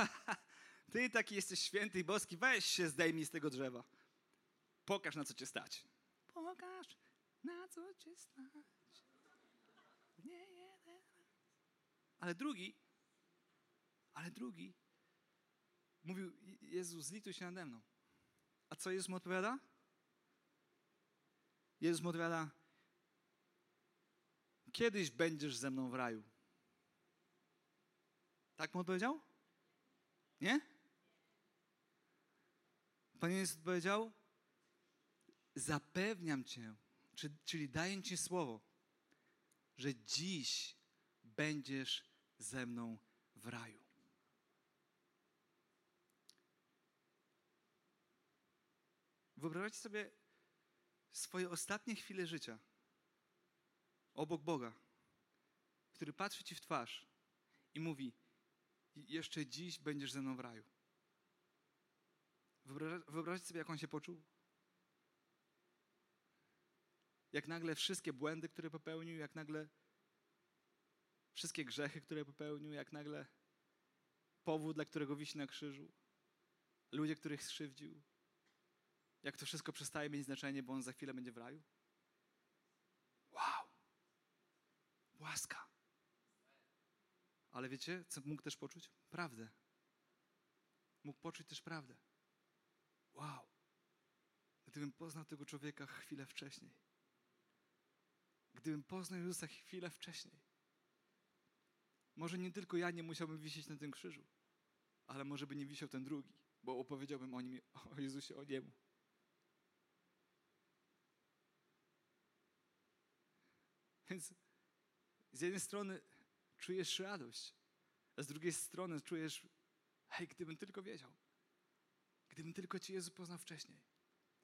ty 0.93 1.11
taki 1.11 1.35
jesteś 1.35 1.61
święty 1.61 1.99
i 1.99 2.05
boski, 2.05 2.37
weź 2.37 2.65
się 2.65 2.89
zdejmij 2.89 3.25
z 3.25 3.31
tego 3.31 3.51
drzewa. 3.51 3.85
Pokaż, 4.85 5.17
na 5.17 5.25
co 5.25 5.35
cię 5.35 5.47
stać. 5.47 5.85
Pokaż, 6.35 6.97
na 7.45 7.69
co 7.69 7.95
cię 7.95 8.17
stać. 8.17 9.05
Nie 10.25 10.47
jeden. 10.47 11.14
Ale 12.25 12.35
drugi, 12.35 12.77
ale 14.15 14.31
drugi 14.31 14.75
mówił, 16.03 16.33
Jezu, 16.61 17.01
zlituj 17.01 17.33
się 17.33 17.45
nade 17.45 17.67
mną. 17.67 17.83
A 18.69 18.77
co 18.77 18.91
Jezus 18.91 19.09
mu 19.09 19.17
odpowiada? 19.17 19.59
Jezus 21.81 22.03
mu 22.03 22.09
odpowiada, 22.09 22.51
kiedyś 24.73 25.11
będziesz 25.11 25.57
ze 25.57 25.71
mną 25.71 25.91
w 25.91 25.95
raju. 25.95 26.23
Tak 28.57 28.75
mu 28.75 28.81
odpowiedział? 28.81 29.21
Nie? 30.41 30.61
Pan 33.21 33.31
Jezus 33.31 33.57
odpowiedział, 33.57 34.13
zapewniam 35.55 36.45
cię, 36.45 36.75
czyli 37.45 37.69
daję 37.69 38.03
ci 38.03 38.17
słowo, 38.17 38.61
że 39.77 39.95
dziś 39.95 40.77
będziesz 41.25 42.14
ze 42.45 42.67
mną 42.67 42.99
w 43.37 43.47
raju. 43.47 43.85
Wyobraźcie 49.37 49.79
sobie 49.79 50.11
swoje 51.13 51.51
ostatnie 51.51 51.97
chwile 51.97 52.27
życia 52.27 52.59
obok 54.15 54.43
Boga, 54.43 54.73
który 55.93 56.13
patrzy 56.13 56.45
ci 56.45 56.55
w 56.55 56.61
twarz 56.61 57.07
i 57.75 57.81
mówi: 57.81 58.13
Jeszcze 58.97 59.47
dziś 59.47 59.79
będziesz 59.79 60.13
ze 60.13 60.23
mną 60.23 60.37
w 60.37 60.41
raju. 60.41 60.65
Wyobraźcie 63.09 63.47
sobie, 63.47 63.59
jak 63.59 63.71
on 63.71 63.79
się 63.79 63.89
poczuł. 63.89 64.23
Jak 67.33 67.49
nagle 67.49 67.75
wszystkie 67.75 68.13
błędy, 68.13 68.49
które 68.49 68.71
popełnił, 68.71 69.17
jak 69.17 69.35
nagle 69.35 69.69
wszystkie 71.35 71.65
grzechy, 71.65 72.01
które 72.01 72.25
popełnił, 72.25 72.73
jak 72.73 72.93
nagle 72.93 73.27
powód, 74.45 74.77
dla 74.77 74.85
którego 74.85 75.17
wisi 75.17 75.39
na 75.39 75.47
krzyżu, 75.47 75.93
ludzie, 76.93 77.17
których 77.17 77.43
skrzywdził, 77.43 78.03
jak 79.23 79.37
to 79.37 79.47
wszystko 79.47 79.73
przestaje 79.73 80.11
mieć 80.11 80.25
znaczenie, 80.25 80.63
bo 80.63 80.73
on 80.73 80.83
za 80.83 80.93
chwilę 80.93 81.15
będzie 81.15 81.33
w 81.33 81.37
raju? 81.37 81.63
Wow! 83.31 83.69
Łaska. 85.15 85.69
Ale 87.51 87.69
wiecie, 87.69 88.05
co 88.09 88.21
mógł 88.25 88.43
też 88.43 88.57
poczuć? 88.57 88.91
Prawdę. 89.11 89.49
Mógł 91.05 91.21
poczuć 91.21 91.47
też 91.47 91.63
prawdę. 91.63 91.97
Wow! 93.15 93.49
Gdybym 94.67 94.93
poznał 94.93 95.25
tego 95.25 95.47
człowieka 95.47 95.87
chwilę 95.87 96.27
wcześniej. 96.27 96.75
Gdybym 98.55 98.85
poznał 98.85 99.21
Jezusa 99.21 99.47
chwilę 99.47 99.91
wcześniej. 99.91 100.41
Może 102.17 102.39
nie 102.39 102.53
tylko 102.53 102.77
ja 102.77 102.91
nie 102.91 103.03
musiałbym 103.03 103.39
wisieć 103.39 103.67
na 103.69 103.77
tym 103.77 103.91
krzyżu, 103.91 104.25
ale 105.07 105.25
może 105.25 105.47
by 105.47 105.57
nie 105.57 105.67
wisiał 105.67 105.89
ten 105.89 106.05
drugi, 106.05 106.35
bo 106.63 106.79
opowiedziałbym 106.79 107.35
o 107.35 107.41
nim, 107.41 107.61
o 107.97 108.01
Jezusie, 108.01 108.37
o 108.37 108.45
niemu. 108.45 108.71
Więc 114.09 114.35
z 115.33 115.41
jednej 115.41 115.61
strony 115.61 116.01
czujesz 116.59 116.99
radość, 116.99 117.55
a 118.17 118.23
z 118.23 118.27
drugiej 118.27 118.53
strony 118.53 119.01
czujesz, 119.01 119.47
hej, 120.09 120.29
gdybym 120.29 120.57
tylko 120.57 120.83
wiedział, 120.83 121.13
gdybym 122.29 122.53
tylko 122.53 122.79
Cię 122.79 122.93
Jezu 122.93 123.11
poznał 123.11 123.39
wcześniej. 123.39 123.81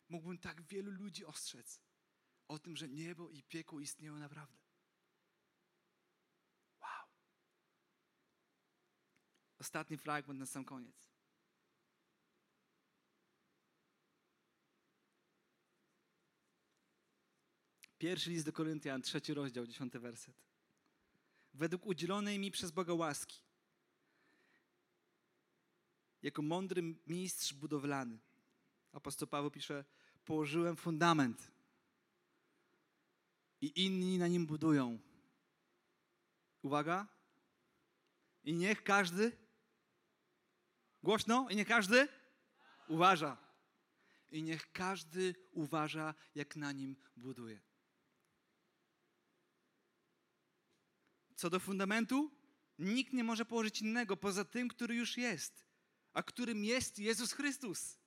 mógłbym 0.08 0.38
tak 0.38 0.62
wielu 0.62 0.90
ludzi 0.90 1.24
ostrzec 1.24 1.80
o 2.48 2.58
tym, 2.58 2.76
że 2.76 2.88
niebo 2.88 3.30
i 3.30 3.42
piekło 3.42 3.80
istnieją 3.80 4.18
naprawdę. 4.18 4.59
Ostatni 9.60 9.96
fragment 9.96 10.40
na 10.40 10.46
sam 10.46 10.64
koniec. 10.64 11.10
Pierwszy 17.98 18.30
list 18.30 18.46
do 18.46 18.52
Koryntian, 18.52 19.02
trzeci 19.02 19.34
rozdział, 19.34 19.66
dziesiąty 19.66 19.98
werset. 20.00 20.42
Według 21.54 21.86
udzielonej 21.86 22.38
mi 22.38 22.50
przez 22.50 22.70
Boga 22.70 22.94
łaski, 22.94 23.42
jako 26.22 26.42
mądry 26.42 26.82
mistrz 27.06 27.54
budowlany, 27.54 28.18
apostoł 28.92 29.28
Paweł 29.28 29.50
pisze, 29.50 29.84
położyłem 30.24 30.76
fundament 30.76 31.50
i 33.60 33.84
inni 33.84 34.18
na 34.18 34.28
nim 34.28 34.46
budują. 34.46 34.98
Uwaga. 36.62 37.06
I 38.44 38.52
niech 38.52 38.84
każdy, 38.84 39.49
głośno, 41.02 41.46
i 41.50 41.56
niech 41.56 41.68
każdy 41.68 42.08
uważa. 42.88 43.36
I 44.30 44.42
niech 44.42 44.72
każdy 44.72 45.34
uważa, 45.50 46.14
jak 46.34 46.56
na 46.56 46.72
nim 46.72 46.96
buduje. 47.16 47.60
Co 51.36 51.50
do 51.50 51.60
fundamentu, 51.60 52.30
nikt 52.78 53.12
nie 53.12 53.24
może 53.24 53.44
położyć 53.44 53.82
innego 53.82 54.16
poza 54.16 54.44
tym, 54.44 54.68
który 54.68 54.94
już 54.94 55.16
jest, 55.16 55.64
a 56.12 56.22
którym 56.22 56.64
jest 56.64 56.98
Jezus 56.98 57.32
Chrystus. 57.32 57.98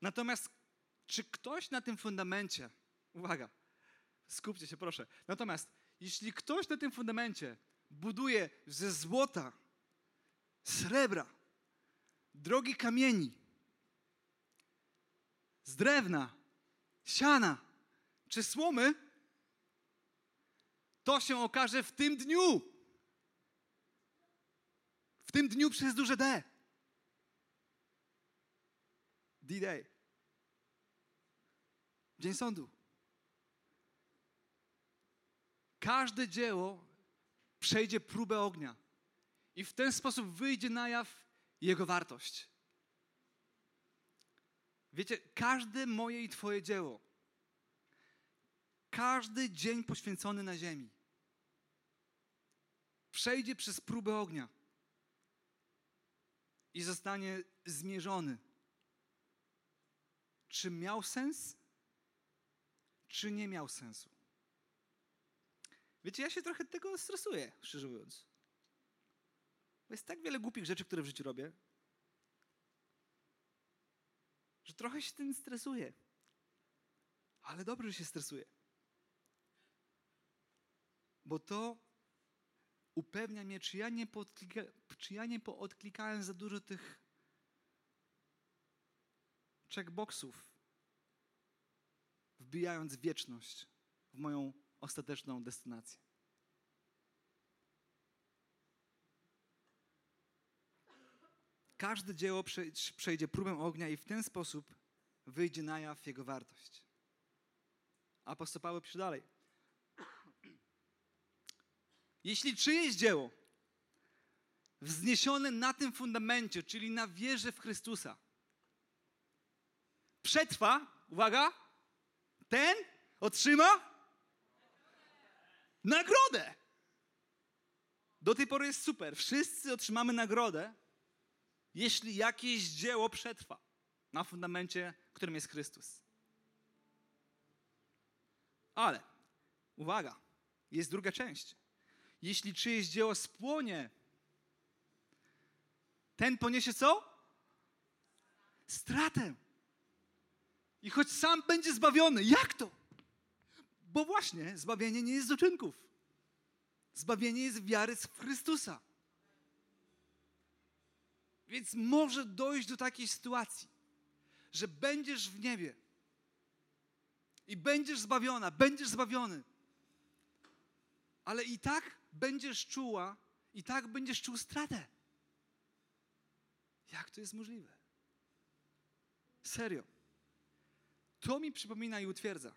Natomiast 0.00 0.48
czy 1.06 1.24
ktoś 1.24 1.70
na 1.70 1.80
tym 1.80 1.96
fundamencie, 1.96 2.70
uwaga, 3.12 3.48
skupcie 4.26 4.66
się 4.66 4.76
proszę, 4.76 5.06
natomiast 5.28 5.68
jeśli 6.00 6.32
ktoś 6.32 6.68
na 6.68 6.76
tym 6.76 6.92
fundamencie 6.92 7.56
buduje 7.90 8.50
ze 8.66 8.92
złota, 8.92 9.52
srebra, 10.62 11.26
drogi 12.42 12.76
kamieni, 12.76 13.32
z 15.64 15.76
drewna, 15.76 16.34
siana 17.04 17.58
czy 18.28 18.42
słomy, 18.42 18.94
to 21.04 21.20
się 21.20 21.38
okaże 21.38 21.82
w 21.82 21.92
tym 21.92 22.16
dniu. 22.16 22.60
W 25.24 25.32
tym 25.32 25.48
dniu 25.48 25.70
przez 25.70 25.94
duże 25.94 26.16
D. 26.16 26.42
D-Day. 29.42 29.86
Dzień 32.18 32.34
sądu. 32.34 32.70
Każde 35.78 36.28
dzieło 36.28 36.84
przejdzie 37.58 38.00
próbę 38.00 38.40
ognia 38.40 38.76
i 39.56 39.64
w 39.64 39.72
ten 39.72 39.92
sposób 39.92 40.26
wyjdzie 40.26 40.70
na 40.70 40.88
jaw 40.88 41.21
jego 41.66 41.86
wartość. 41.86 42.48
Wiecie, 44.92 45.18
każde 45.18 45.86
moje 45.86 46.22
i 46.22 46.28
Twoje 46.28 46.62
dzieło, 46.62 47.00
każdy 48.90 49.50
dzień 49.50 49.84
poświęcony 49.84 50.42
na 50.42 50.56
ziemi 50.56 50.90
przejdzie 53.10 53.56
przez 53.56 53.80
próbę 53.80 54.16
ognia 54.18 54.48
i 56.74 56.82
zostanie 56.82 57.42
zmierzony. 57.66 58.38
Czy 60.48 60.70
miał 60.70 61.02
sens, 61.02 61.56
czy 63.08 63.32
nie 63.32 63.48
miał 63.48 63.68
sensu? 63.68 64.10
Wiecie, 66.04 66.22
ja 66.22 66.30
się 66.30 66.42
trochę 66.42 66.64
tego 66.64 66.98
stresuję, 66.98 67.52
szczerze 67.62 67.88
mówiąc. 67.88 68.31
Jest 69.92 70.06
tak 70.06 70.22
wiele 70.22 70.40
głupich 70.40 70.66
rzeczy, 70.66 70.84
które 70.84 71.02
w 71.02 71.06
życiu 71.06 71.24
robię, 71.24 71.52
że 74.64 74.74
trochę 74.74 75.02
się 75.02 75.12
tym 75.12 75.34
stresuję. 75.34 75.92
Ale 77.42 77.64
dobrze, 77.64 77.88
że 77.88 77.94
się 77.94 78.04
stresuję. 78.04 78.44
Bo 81.24 81.38
to 81.38 81.78
upewnia 82.94 83.44
mnie, 83.44 83.60
czy 83.60 83.76
ja 83.76 83.88
nie, 83.88 84.06
podklika, 84.06 84.60
czy 84.98 85.14
ja 85.14 85.26
nie 85.26 85.40
poodklikałem 85.40 86.22
za 86.22 86.34
dużo 86.34 86.60
tych 86.60 87.02
checkboxów, 89.74 90.52
wbijając 92.38 92.96
wieczność 92.96 93.68
w 94.12 94.18
moją 94.18 94.52
ostateczną 94.80 95.42
destynację. 95.42 96.11
Każde 101.82 102.14
dzieło 102.14 102.44
przejdzie 102.96 103.28
próbę 103.28 103.58
ognia 103.58 103.88
i 103.88 103.96
w 103.96 104.04
ten 104.04 104.22
sposób 104.22 104.74
wyjdzie 105.26 105.62
na 105.62 105.80
jaw 105.80 106.06
jego 106.06 106.24
wartość. 106.24 106.82
Apostoł 108.24 108.62
Paweł 108.62 108.80
pisze 108.80 108.98
dalej. 108.98 109.22
Jeśli 112.24 112.56
czyjeś 112.56 112.94
dzieło 112.94 113.30
wzniesione 114.80 115.50
na 115.50 115.74
tym 115.74 115.92
fundamencie, 115.92 116.62
czyli 116.62 116.90
na 116.90 117.08
wierze 117.08 117.52
w 117.52 117.58
Chrystusa, 117.58 118.16
przetrwa, 120.22 120.86
uwaga, 121.08 121.52
ten 122.48 122.76
otrzyma 123.20 123.94
nagrodę. 125.84 126.54
Do 128.20 128.34
tej 128.34 128.46
pory 128.46 128.66
jest 128.66 128.82
super. 128.82 129.16
Wszyscy 129.16 129.72
otrzymamy 129.72 130.12
nagrodę, 130.12 130.74
jeśli 131.74 132.16
jakieś 132.16 132.62
dzieło 132.62 133.08
przetrwa 133.08 133.58
na 134.12 134.24
fundamencie, 134.24 134.94
którym 135.12 135.34
jest 135.34 135.48
Chrystus. 135.48 136.02
Ale, 138.74 139.02
uwaga, 139.76 140.20
jest 140.70 140.90
druga 140.90 141.12
część. 141.12 141.56
Jeśli 142.22 142.54
czyjeś 142.54 142.86
dzieło 142.86 143.14
spłonie, 143.14 143.90
ten 146.16 146.38
poniesie 146.38 146.74
co? 146.74 147.12
Stratę. 148.66 149.34
I 150.82 150.90
choć 150.90 151.10
sam 151.10 151.42
będzie 151.48 151.74
zbawiony, 151.74 152.24
jak 152.24 152.54
to? 152.54 152.70
Bo 153.82 154.04
właśnie 154.04 154.58
zbawienie 154.58 155.02
nie 155.02 155.12
jest 155.12 155.28
z 155.28 155.30
uczynków. 155.30 155.74
Zbawienie 156.94 157.42
jest 157.42 157.64
wiary 157.64 157.96
w 157.96 158.18
Chrystusa. 158.18 158.80
Więc 161.52 161.74
może 161.74 162.24
dojść 162.24 162.68
do 162.68 162.76
takiej 162.76 163.08
sytuacji, 163.08 163.68
że 164.52 164.68
będziesz 164.68 165.30
w 165.30 165.40
niebie 165.40 165.74
i 167.46 167.56
będziesz 167.56 168.00
zbawiona, 168.00 168.50
będziesz 168.50 168.88
zbawiony, 168.88 169.42
ale 171.24 171.44
i 171.44 171.58
tak 171.58 171.98
będziesz 172.12 172.66
czuła, 172.66 173.16
i 173.54 173.62
tak 173.62 173.88
będziesz 173.88 174.22
czuł 174.22 174.36
stratę. 174.36 174.86
Jak 176.92 177.10
to 177.10 177.20
jest 177.20 177.34
możliwe? 177.34 177.72
Serio. 179.42 179.82
To 181.20 181.40
mi 181.40 181.52
przypomina 181.52 182.00
i 182.00 182.06
utwierdza, 182.06 182.54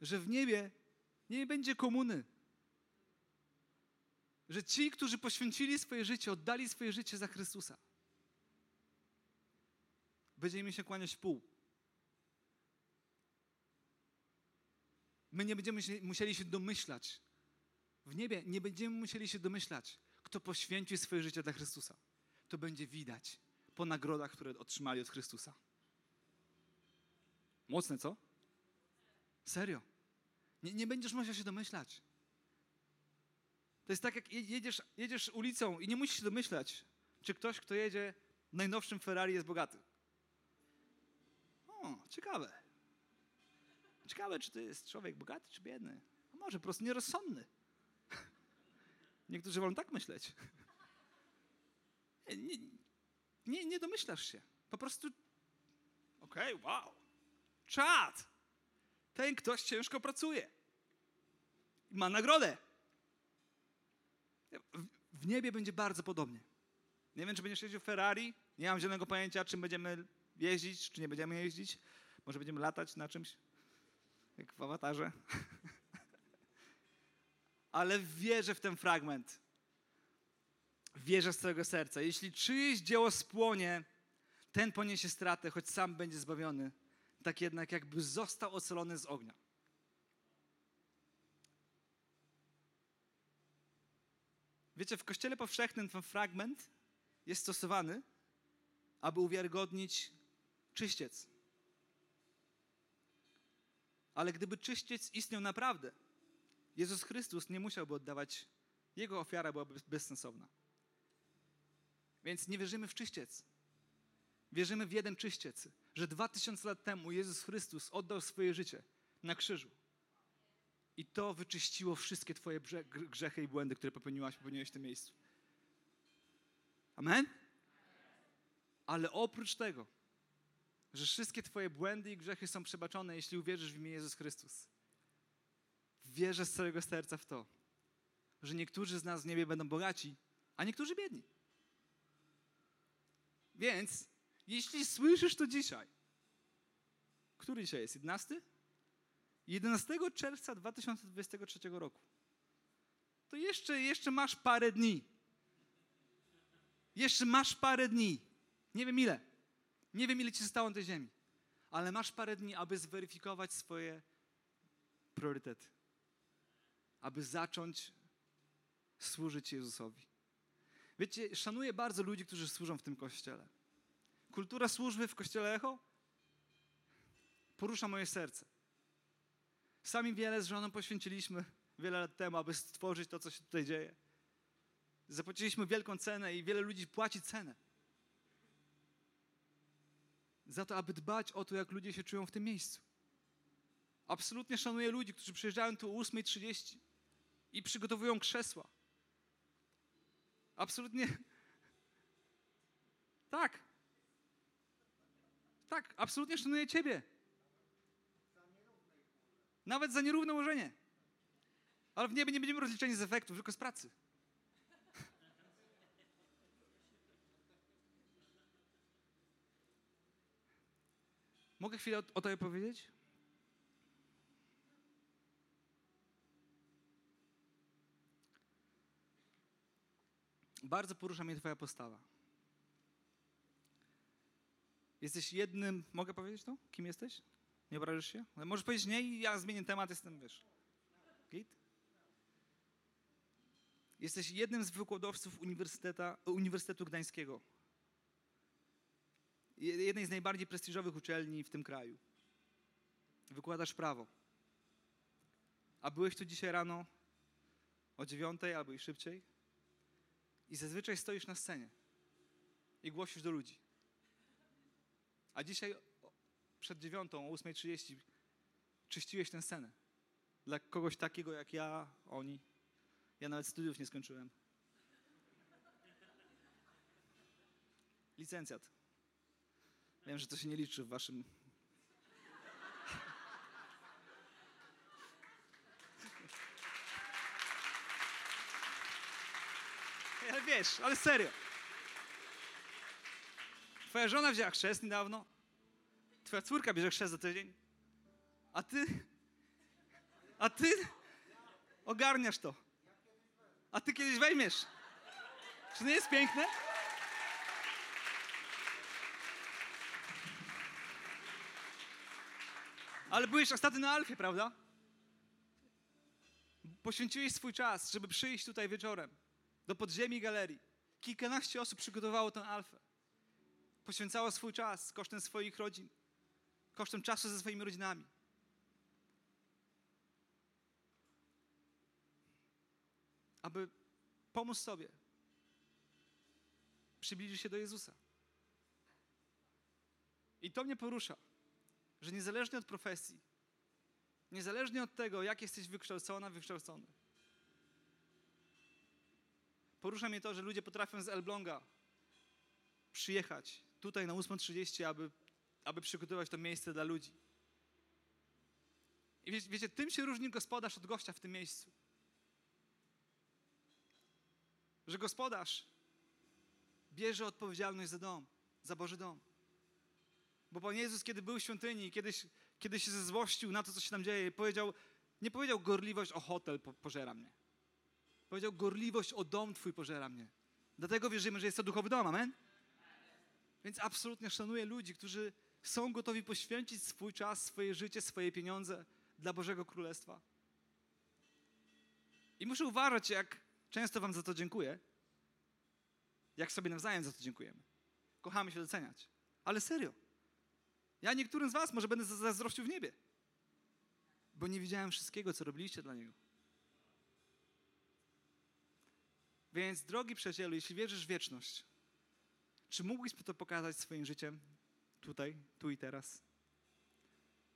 że 0.00 0.18
w 0.18 0.28
niebie 0.28 0.70
nie 1.30 1.46
będzie 1.46 1.74
komuny. 1.74 2.24
Że 4.48 4.64
ci, 4.64 4.90
którzy 4.90 5.18
poświęcili 5.18 5.78
swoje 5.78 6.04
życie, 6.04 6.32
oddali 6.32 6.68
swoje 6.68 6.92
życie 6.92 7.18
za 7.18 7.26
Chrystusa, 7.26 7.78
będzie 10.36 10.58
im 10.58 10.72
się 10.72 10.84
kłaniać 10.84 11.14
w 11.14 11.18
pół. 11.18 11.42
My 15.32 15.44
nie 15.44 15.56
będziemy 15.56 15.80
musieli 16.02 16.34
się 16.34 16.44
domyślać. 16.44 17.20
W 18.06 18.16
niebie 18.16 18.42
nie 18.46 18.60
będziemy 18.60 18.96
musieli 18.96 19.28
się 19.28 19.38
domyślać, 19.38 19.98
kto 20.22 20.40
poświęcił 20.40 20.98
swoje 20.98 21.22
życie 21.22 21.42
dla 21.42 21.52
Chrystusa. 21.52 21.96
To 22.48 22.58
będzie 22.58 22.86
widać 22.86 23.40
po 23.74 23.84
nagrodach, 23.84 24.32
które 24.32 24.58
otrzymali 24.58 25.00
od 25.00 25.08
Chrystusa. 25.08 25.54
Mocne, 27.68 27.98
co? 27.98 28.16
Serio. 29.44 29.82
Nie, 30.62 30.74
nie 30.74 30.86
będziesz 30.86 31.12
musiał 31.12 31.34
się 31.34 31.44
domyślać. 31.44 32.02
To 33.88 33.92
jest 33.92 34.02
tak, 34.02 34.14
jak 34.14 34.32
jedziesz, 34.32 34.82
jedziesz 34.96 35.28
ulicą 35.28 35.78
i 35.78 35.88
nie 35.88 35.96
musisz 35.96 36.16
się 36.16 36.22
domyślać, 36.22 36.84
czy 37.22 37.34
ktoś, 37.34 37.60
kto 37.60 37.74
jedzie 37.74 38.14
najnowszym 38.52 39.00
Ferrari 39.00 39.34
jest 39.34 39.46
bogaty. 39.46 39.78
O, 41.68 41.94
ciekawe. 42.08 42.52
Ciekawe, 44.06 44.38
czy 44.38 44.50
to 44.50 44.60
jest 44.60 44.88
człowiek 44.88 45.16
bogaty, 45.16 45.46
czy 45.50 45.62
biedny. 45.62 46.00
A 46.34 46.36
może 46.36 46.58
po 46.58 46.62
prostu 46.62 46.84
nierozsądny. 46.84 47.44
Niektórzy 49.28 49.60
wolą 49.60 49.74
tak 49.74 49.92
myśleć. 49.92 50.32
Nie, 52.36 52.58
nie, 53.46 53.64
nie 53.64 53.78
domyślasz 53.78 54.24
się. 54.24 54.40
Po 54.70 54.78
prostu, 54.78 55.08
okej, 56.20 56.54
okay, 56.54 56.70
wow. 56.70 56.94
Czad! 57.66 58.28
Ten 59.14 59.34
ktoś 59.34 59.62
ciężko 59.62 60.00
pracuje. 60.00 60.50
Ma 61.90 62.08
nagrodę. 62.08 62.67
W, 65.12 65.26
niebie 65.26 65.52
będzie 65.52 65.72
bardzo 65.72 66.02
podobnie. 66.02 66.40
Nie 67.16 67.26
wiem, 67.26 67.36
czy 67.36 67.42
będziesz 67.42 67.62
jeździł 67.62 67.80
Ferrari. 67.80 68.34
Nie 68.58 68.70
mam 68.70 68.80
zielonego 68.80 69.06
pojęcia, 69.06 69.44
czym 69.44 69.60
będziemy 69.60 70.06
jeździć, 70.36 70.90
czy 70.90 71.00
nie 71.00 71.08
będziemy 71.08 71.34
jeździć. 71.34 71.78
Może 72.26 72.38
będziemy 72.38 72.60
latać 72.60 72.96
na 72.96 73.08
czymś, 73.08 73.36
jak 74.36 74.52
w 74.52 74.62
awatarze. 74.62 75.12
Ale 77.72 77.98
wierzę 77.98 78.54
w 78.54 78.60
ten 78.60 78.76
fragment. 78.76 79.40
Wierzę 80.96 81.32
z 81.32 81.38
całego 81.38 81.64
serca. 81.64 82.00
Jeśli 82.00 82.32
czyjeś 82.32 82.80
dzieło 82.80 83.10
spłonie, 83.10 83.84
ten 84.52 84.72
poniesie 84.72 85.08
stratę, 85.08 85.50
choć 85.50 85.68
sam 85.68 85.94
będzie 85.94 86.18
zbawiony. 86.18 86.72
Tak 87.22 87.40
jednak, 87.40 87.72
jakby 87.72 88.02
został 88.02 88.54
ocalony 88.54 88.98
z 88.98 89.06
ognia. 89.06 89.34
Wiecie, 94.78 94.96
w 94.96 95.04
Kościele 95.04 95.36
Powszechnym 95.36 95.88
ten 95.88 96.02
fragment 96.02 96.70
jest 97.26 97.42
stosowany, 97.42 98.02
aby 99.00 99.20
uwiarygodnić 99.20 100.12
czyściec. 100.74 101.26
Ale 104.14 104.32
gdyby 104.32 104.56
czyściec 104.56 105.10
istniał 105.14 105.40
naprawdę, 105.40 105.92
Jezus 106.76 107.02
Chrystus 107.02 107.48
nie 107.48 107.60
musiałby 107.60 107.94
oddawać, 107.94 108.46
Jego 108.96 109.20
ofiara 109.20 109.52
byłaby 109.52 109.74
bezsensowna. 109.88 110.48
Więc 112.24 112.48
nie 112.48 112.58
wierzymy 112.58 112.88
w 112.88 112.94
czyściec. 112.94 113.44
Wierzymy 114.52 114.86
w 114.86 114.92
jeden 114.92 115.16
czyściec, 115.16 115.68
że 115.94 116.08
dwa 116.08 116.28
tysiące 116.28 116.68
lat 116.68 116.84
temu 116.84 117.12
Jezus 117.12 117.42
Chrystus 117.42 117.88
oddał 117.92 118.20
swoje 118.20 118.54
życie 118.54 118.82
na 119.22 119.34
krzyżu. 119.34 119.70
I 120.98 121.06
to 121.06 121.34
wyczyściło 121.34 121.96
wszystkie 121.96 122.34
Twoje 122.34 122.60
grzechy 122.90 123.42
i 123.42 123.48
błędy, 123.48 123.74
które 123.76 123.92
popełniłaś, 123.92 124.36
popełniłeś 124.36 124.68
w 124.68 124.72
tym 124.72 124.82
miejscu. 124.82 125.12
Amen? 126.96 127.26
Ale 128.86 129.12
oprócz 129.12 129.54
tego, 129.54 129.86
że 130.94 131.06
wszystkie 131.06 131.42
Twoje 131.42 131.70
błędy 131.70 132.12
i 132.12 132.16
grzechy 132.16 132.46
są 132.46 132.64
przebaczone, 132.64 133.16
jeśli 133.16 133.38
uwierzysz 133.38 133.72
w 133.72 133.76
imię 133.76 133.90
Jezus 133.90 134.14
Chrystus. 134.14 134.68
Wierzę 136.04 136.46
z 136.46 136.52
całego 136.52 136.82
serca 136.82 137.16
w 137.16 137.26
to, 137.26 137.46
że 138.42 138.54
niektórzy 138.54 138.98
z 138.98 139.04
nas 139.04 139.22
w 139.22 139.26
niebie 139.26 139.46
będą 139.46 139.68
bogaci, 139.68 140.16
a 140.56 140.64
niektórzy 140.64 140.94
biedni. 140.94 141.22
Więc, 143.54 144.08
jeśli 144.46 144.86
słyszysz 144.86 145.36
to 145.36 145.46
dzisiaj, 145.46 145.88
który 147.36 147.62
dzisiaj 147.62 147.80
jest? 147.80 147.94
11? 147.94 148.40
11 149.48 150.10
czerwca 150.14 150.54
2023 150.54 151.58
roku. 151.68 152.00
To 153.30 153.36
jeszcze, 153.36 153.80
jeszcze 153.80 154.10
masz 154.10 154.36
parę 154.36 154.72
dni. 154.72 155.04
Jeszcze 156.96 157.26
masz 157.26 157.54
parę 157.54 157.88
dni. 157.88 158.20
Nie 158.74 158.86
wiem 158.86 158.98
ile. 158.98 159.20
Nie 159.94 160.06
wiem 160.06 160.20
ile 160.20 160.32
ci 160.32 160.42
zostało 160.42 160.68
na 160.68 160.74
tej 160.74 160.84
ziemi. 160.84 161.08
Ale 161.70 161.92
masz 161.92 162.12
parę 162.12 162.36
dni, 162.36 162.54
aby 162.54 162.78
zweryfikować 162.78 163.52
swoje 163.52 164.02
priorytety. 165.14 165.68
Aby 167.00 167.22
zacząć 167.22 167.92
służyć 168.98 169.52
Jezusowi. 169.52 170.02
Wiecie, 170.98 171.36
szanuję 171.36 171.72
bardzo 171.72 172.02
ludzi, 172.02 172.26
którzy 172.26 172.48
służą 172.48 172.78
w 172.78 172.82
tym 172.82 172.96
kościele. 172.96 173.48
Kultura 174.32 174.68
służby 174.68 175.08
w 175.08 175.14
kościele 175.14 175.54
Echo 175.54 175.78
porusza 177.56 177.88
moje 177.88 178.06
serce. 178.06 178.46
Sami 179.88 180.14
wiele 180.14 180.42
z 180.42 180.46
żoną 180.46 180.70
poświęciliśmy 180.70 181.44
wiele 181.78 182.00
lat 182.00 182.16
temu, 182.16 182.36
aby 182.36 182.54
stworzyć 182.54 183.08
to, 183.08 183.18
co 183.18 183.30
się 183.30 183.44
tutaj 183.44 183.64
dzieje. 183.64 183.94
Zapłaciliśmy 185.08 185.66
wielką 185.66 185.98
cenę 185.98 186.34
i 186.34 186.44
wiele 186.44 186.60
ludzi 186.60 186.86
płaci 186.86 187.22
cenę. 187.22 187.54
Za 190.46 190.64
to, 190.64 190.76
aby 190.76 190.92
dbać 190.92 191.32
o 191.32 191.44
to, 191.44 191.54
jak 191.54 191.72
ludzie 191.72 191.92
się 191.92 192.04
czują 192.04 192.26
w 192.26 192.30
tym 192.30 192.44
miejscu. 192.44 192.80
Absolutnie 194.08 194.58
szanuję 194.58 194.90
ludzi, 194.90 195.14
którzy 195.14 195.32
przyjeżdżają 195.32 195.76
tu 195.76 195.98
o 195.98 196.02
8.30 196.02 196.76
i 197.52 197.62
przygotowują 197.62 198.20
krzesła. 198.20 198.68
Absolutnie. 200.56 201.18
Tak. 203.30 203.60
Tak, 205.68 205.94
absolutnie 205.96 206.38
szanuję 206.38 206.66
Ciebie. 206.66 207.17
Nawet 209.68 209.92
za 209.92 210.00
nierówne 210.00 210.32
ułożenie. 210.32 210.70
Ale 211.94 212.08
w 212.08 212.12
niebie 212.12 212.32
nie 212.32 212.40
będziemy 212.40 212.60
rozliczeni 212.60 212.94
z 212.94 213.02
efektów, 213.02 213.36
tylko 213.36 213.52
z 213.52 213.56
pracy. 213.56 213.90
Mogę 221.60 221.78
chwilę 221.78 221.98
o, 221.98 222.02
o 222.14 222.20
tobie 222.20 222.36
powiedzieć? 222.36 222.88
Bardzo 230.62 230.94
porusza 230.94 231.24
mnie 231.24 231.36
twoja 231.36 231.56
postawa. 231.56 231.98
Jesteś 235.00 235.32
jednym, 235.32 235.84
mogę 235.92 236.14
powiedzieć 236.14 236.44
to? 236.44 236.56
Kim 236.70 236.86
jesteś? 236.86 237.22
Nie 237.70 237.78
obrażasz 237.78 238.06
się? 238.06 238.24
Możesz 238.36 238.64
powiedzieć 238.64 238.86
nie 238.86 239.00
i 239.00 239.20
ja 239.20 239.38
zmienię 239.38 239.64
temat, 239.64 239.90
jestem, 239.90 240.20
wiesz. 240.20 240.44
Git? 241.30 241.48
Jesteś 243.98 244.30
jednym 244.30 244.64
z 244.64 244.70
wykładowców 244.70 245.40
Uniwersytetu 246.26 246.84
Gdańskiego. 246.84 247.40
Jednej 249.56 250.06
z 250.06 250.10
najbardziej 250.10 250.46
prestiżowych 250.46 250.96
uczelni 250.96 251.44
w 251.44 251.48
tym 251.48 251.64
kraju. 251.64 251.98
Wykładasz 253.30 253.74
prawo. 253.74 254.06
A 255.82 255.90
byłeś 255.90 256.16
tu 256.16 256.24
dzisiaj 256.24 256.52
rano 256.52 256.86
o 257.96 258.06
dziewiątej 258.06 258.54
albo 258.54 258.72
i 258.72 258.78
szybciej 258.78 259.22
i 260.48 260.56
zazwyczaj 260.56 260.96
stoisz 260.96 261.26
na 261.26 261.34
scenie 261.34 261.70
i 262.82 262.92
głosisz 262.92 263.22
do 263.22 263.30
ludzi. 263.30 263.58
A 265.34 265.44
dzisiaj 265.44 265.74
przed 266.60 266.78
dziewiątą, 266.78 267.30
o 267.30 267.34
8.30 267.34 267.96
czyściłeś 268.88 269.30
tę 269.30 269.42
scenę. 269.42 269.70
Dla 270.46 270.58
kogoś 270.58 270.96
takiego 270.96 271.32
jak 271.32 271.52
ja, 271.52 271.90
oni. 272.06 272.38
Ja 273.20 273.28
nawet 273.28 273.46
studiów 273.46 273.78
nie 273.78 273.86
skończyłem. 273.86 274.30
Licencjat. 278.18 278.62
Wiem, 280.06 280.18
że 280.18 280.26
to 280.26 280.36
się 280.36 280.48
nie 280.48 280.56
liczy 280.56 280.84
w 280.84 280.88
waszym. 280.88 281.24
Ale 290.30 290.42
wiesz, 290.42 290.80
ale 290.80 290.96
serio. 290.96 291.28
Twoja 293.88 294.08
żona 294.08 294.32
wzięła 294.32 294.50
chrzest 294.50 294.82
niedawno. 294.82 295.37
Twoja 296.28 296.42
córka 296.42 296.74
bierze 296.74 296.90
chrzest 296.90 297.12
za 297.12 297.18
tydzień. 297.18 297.54
A 298.52 298.62
ty? 298.62 298.86
A 300.38 300.50
ty? 300.50 300.72
Ogarniasz 301.84 302.38
to. 302.38 302.54
A 303.72 303.80
ty 303.80 303.92
kiedyś 303.92 304.18
weźmiesz. 304.18 304.66
Czy 305.78 305.84
nie 305.84 305.92
jest 305.92 306.08
piękne? 306.08 306.44
Ale 313.10 313.28
byłeś 313.28 313.52
ostatnio 313.52 313.80
na 313.80 313.90
Alfie, 313.90 314.16
prawda? 314.16 314.52
Poświęciłeś 316.82 317.32
swój 317.34 317.52
czas, 317.52 317.92
żeby 317.92 318.08
przyjść 318.08 318.44
tutaj 318.44 318.68
wieczorem 318.68 319.16
do 319.66 319.74
podziemi 319.74 320.20
galerii. 320.20 320.60
Kilkanaście 321.00 321.60
osób 321.60 321.78
przygotowało 321.78 322.30
tę 322.30 322.44
Alfę. 322.44 322.80
Poświęcało 323.84 324.30
swój 324.30 324.52
czas 324.52 324.92
kosztem 324.92 325.20
swoich 325.20 325.58
rodzin 325.58 325.88
kosztem 326.78 327.02
czasu 327.02 327.28
ze 327.28 327.40
swoimi 327.40 327.64
rodzinami. 327.64 328.04
Aby 333.42 333.68
pomóc 334.32 334.58
sobie 334.58 334.88
przybliżyć 337.00 337.40
się 337.40 337.48
do 337.48 337.56
Jezusa. 337.56 337.92
I 340.42 340.52
to 340.52 340.64
mnie 340.64 340.76
porusza, 340.76 341.16
że 342.00 342.12
niezależnie 342.12 342.58
od 342.58 342.64
profesji, 342.64 343.20
niezależnie 344.30 344.82
od 344.82 344.94
tego, 344.94 345.22
jak 345.22 345.42
jesteś 345.42 345.68
wykształcona, 345.68 346.30
wykształcony, 346.30 346.86
porusza 349.80 350.08
mnie 350.08 350.20
to, 350.20 350.34
że 350.34 350.42
ludzie 350.42 350.62
potrafią 350.62 351.02
z 351.02 351.08
Elbląga 351.08 351.60
przyjechać 352.92 353.64
tutaj 353.80 354.06
na 354.06 354.12
8.30, 354.12 354.84
aby 354.84 355.10
aby 355.68 355.80
przygotować 355.80 356.28
to 356.28 356.38
miejsce 356.38 356.72
dla 356.72 356.84
ludzi. 356.84 357.12
I 359.26 359.32
wiecie, 359.32 359.50
wiecie, 359.50 359.68
tym 359.68 359.90
się 359.90 360.04
różni 360.06 360.30
gospodarz 360.30 360.76
od 360.78 360.86
gościa 360.86 361.12
w 361.12 361.20
tym 361.20 361.32
miejscu. 361.32 361.72
Że 364.86 364.98
gospodarz 364.98 365.66
bierze 366.92 367.26
odpowiedzialność 367.26 367.90
za 367.90 367.98
dom, 367.98 368.26
za 368.62 368.76
Boży 368.76 368.96
dom. 368.96 369.20
Bo 370.50 370.60
Pan 370.60 370.76
Jezus, 370.76 371.04
kiedy 371.04 371.22
był 371.22 371.38
w 371.38 371.42
świątyni, 371.42 371.90
kiedyś, 371.90 372.26
kiedy 372.58 372.80
się 372.80 372.90
zezłościł 372.90 373.52
na 373.52 373.62
to, 373.62 373.72
co 373.72 373.80
się 373.80 373.90
tam 373.90 374.04
dzieje, 374.04 374.32
powiedział, 374.32 374.74
nie 375.22 375.30
powiedział 375.30 375.60
gorliwość 375.60 376.12
o 376.12 376.20
hotel 376.20 376.60
po, 376.60 376.72
pożera 376.72 377.14
mnie. 377.14 377.30
Powiedział 378.28 378.52
gorliwość 378.52 379.12
o 379.12 379.24
dom 379.24 379.54
Twój 379.54 379.72
pożera 379.72 380.08
mnie. 380.08 380.28
Dlatego 380.78 381.10
wierzymy, 381.10 381.40
że 381.40 381.46
jest 381.46 381.56
to 381.56 381.62
duchowy 381.62 381.88
dom, 381.88 382.06
amen? 382.06 382.32
Więc 383.64 383.78
absolutnie 383.78 384.30
szanuję 384.30 384.64
ludzi, 384.64 384.94
którzy 384.94 385.32
są 385.68 385.92
gotowi 385.92 386.22
poświęcić 386.22 386.82
swój 386.82 387.12
czas, 387.12 387.44
swoje 387.44 387.74
życie, 387.74 388.02
swoje 388.02 388.32
pieniądze 388.32 388.84
dla 389.18 389.32
Bożego 389.32 389.64
Królestwa. 389.64 390.20
I 392.40 392.46
muszę 392.46 392.66
uważać, 392.66 393.10
jak 393.10 393.40
często 393.70 394.00
Wam 394.00 394.12
za 394.12 394.22
to 394.22 394.34
dziękuję, 394.34 394.78
jak 396.36 396.52
sobie 396.52 396.70
nawzajem 396.70 397.04
za 397.04 397.12
to 397.12 397.22
dziękujemy. 397.22 397.62
Kochamy 398.20 398.52
się 398.52 398.60
doceniać. 398.60 399.08
Ale 399.44 399.60
serio. 399.60 399.92
Ja 401.02 401.14
niektórym 401.14 401.50
z 401.50 401.52
Was 401.52 401.72
może 401.72 401.88
będę 401.88 402.04
zazdrościł 402.04 402.64
w 402.64 402.68
niebie, 402.68 402.92
bo 404.34 404.46
nie 404.46 404.60
widziałem 404.60 404.90
wszystkiego, 404.90 405.32
co 405.32 405.44
robiliście 405.44 405.82
dla 405.82 405.94
Niego. 405.94 406.12
Więc, 409.52 409.82
drogi 409.82 410.14
przyjacielu, 410.14 410.54
jeśli 410.54 410.74
wierzysz 410.74 411.04
w 411.04 411.08
wieczność, 411.08 411.64
czy 412.68 412.84
mógłbyś 412.84 413.12
to 413.24 413.34
pokazać 413.34 413.76
swoim 413.76 414.04
życiem 414.04 414.40
tutaj, 415.00 415.36
tu 415.58 415.70
i 415.70 415.76
teraz? 415.76 416.22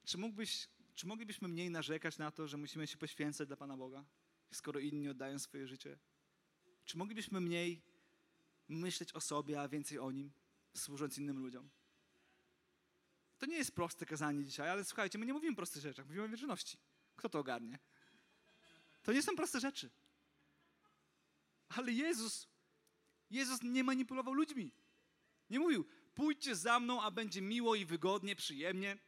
Czy, 0.04 0.18
mógłbyś, 0.18 0.68
czy 0.94 1.06
moglibyśmy 1.06 1.48
mniej 1.48 1.70
narzekać 1.70 2.18
na 2.18 2.30
to, 2.30 2.48
że 2.48 2.56
musimy 2.56 2.86
się 2.86 2.96
poświęcać 2.96 3.48
dla 3.48 3.56
Pana 3.56 3.76
Boga, 3.76 4.04
skoro 4.52 4.80
inni 4.80 5.08
oddają 5.08 5.38
swoje 5.38 5.66
życie? 5.66 5.98
Czy 6.84 6.98
moglibyśmy 6.98 7.40
mniej 7.40 7.82
myśleć 8.68 9.12
o 9.12 9.20
sobie, 9.20 9.60
a 9.60 9.68
więcej 9.68 9.98
o 9.98 10.10
Nim, 10.10 10.32
służąc 10.76 11.18
innym 11.18 11.38
ludziom? 11.38 11.70
To 13.38 13.46
nie 13.46 13.56
jest 13.56 13.74
proste 13.74 14.06
kazanie 14.06 14.44
dzisiaj, 14.44 14.70
ale 14.70 14.84
słuchajcie, 14.84 15.18
my 15.18 15.26
nie 15.26 15.32
mówimy 15.32 15.52
o 15.52 15.56
prostych 15.56 15.82
rzeczach, 15.82 16.06
mówimy 16.06 16.24
o 16.24 16.28
wierności. 16.28 16.78
Kto 17.16 17.28
to 17.28 17.38
ogarnie? 17.38 17.78
To 19.02 19.12
nie 19.12 19.22
są 19.22 19.36
proste 19.36 19.60
rzeczy. 19.60 19.90
Ale 21.68 21.92
Jezus, 21.92 22.48
Jezus 23.30 23.62
nie 23.62 23.84
manipulował 23.84 24.34
ludźmi. 24.34 24.72
Nie 25.50 25.58
mówił, 25.58 25.86
pójdźcie 26.14 26.56
za 26.56 26.80
mną, 26.80 27.02
a 27.02 27.10
będzie 27.10 27.42
miło 27.42 27.74
i 27.74 27.84
wygodnie, 27.84 28.36
przyjemnie. 28.36 28.98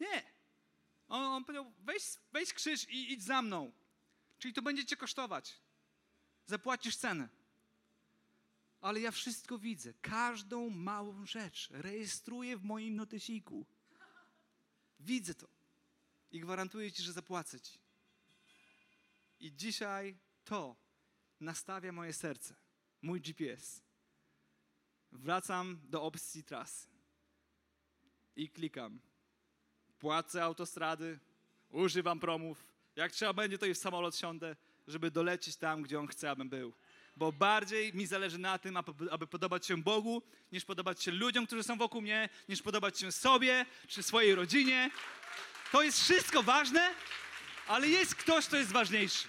Nie. 0.00 0.22
On, 1.08 1.22
on 1.22 1.44
powiedział, 1.44 1.72
weź, 1.78 2.02
weź 2.32 2.54
krzyż 2.54 2.88
i 2.88 3.12
idź 3.12 3.22
za 3.22 3.42
mną. 3.42 3.72
Czyli 4.38 4.54
to 4.54 4.62
będzie 4.62 4.86
cię 4.86 4.96
kosztować. 4.96 5.60
Zapłacisz 6.46 6.96
cenę. 6.96 7.28
Ale 8.80 9.00
ja 9.00 9.10
wszystko 9.10 9.58
widzę. 9.58 9.94
Każdą 10.02 10.70
małą 10.70 11.26
rzecz 11.26 11.68
rejestruję 11.70 12.56
w 12.56 12.64
moim 12.64 12.96
notesiku. 12.96 13.66
Widzę 15.00 15.34
to. 15.34 15.48
I 16.32 16.40
gwarantuję 16.40 16.92
ci, 16.92 17.02
że 17.02 17.12
zapłacę 17.12 17.60
ci. 17.60 17.78
I 19.40 19.52
dzisiaj 19.52 20.16
to 20.44 20.76
nastawia 21.40 21.92
moje 21.92 22.12
serce, 22.12 22.54
mój 23.02 23.20
GPS. 23.20 23.82
Wracam 25.12 25.80
do 25.84 26.02
opcji 26.02 26.44
trasy 26.44 26.88
i 28.36 28.50
klikam. 28.50 29.00
Płacę 29.98 30.44
autostrady, 30.44 31.18
używam 31.70 32.20
promów. 32.20 32.66
Jak 32.96 33.12
trzeba 33.12 33.32
będzie, 33.32 33.58
to 33.58 33.66
i 33.66 33.74
w 33.74 33.78
samolot 33.78 34.16
siądę, 34.16 34.56
żeby 34.86 35.10
dolecieć 35.10 35.56
tam, 35.56 35.82
gdzie 35.82 36.00
on 36.00 36.06
chce, 36.06 36.30
abym 36.30 36.48
był. 36.48 36.72
Bo 37.16 37.32
bardziej 37.32 37.94
mi 37.94 38.06
zależy 38.06 38.38
na 38.38 38.58
tym, 38.58 38.76
aby 39.10 39.26
podobać 39.26 39.66
się 39.66 39.76
Bogu, 39.76 40.22
niż 40.52 40.64
podobać 40.64 41.02
się 41.02 41.10
ludziom, 41.10 41.46
którzy 41.46 41.62
są 41.62 41.78
wokół 41.78 42.02
mnie, 42.02 42.28
niż 42.48 42.62
podobać 42.62 42.98
się 42.98 43.12
sobie 43.12 43.66
czy 43.86 44.02
swojej 44.02 44.34
rodzinie. 44.34 44.90
To 45.72 45.82
jest 45.82 46.00
wszystko 46.00 46.42
ważne, 46.42 46.94
ale 47.66 47.88
jest 47.88 48.14
ktoś, 48.14 48.46
kto 48.46 48.56
jest 48.56 48.72
ważniejszy. 48.72 49.28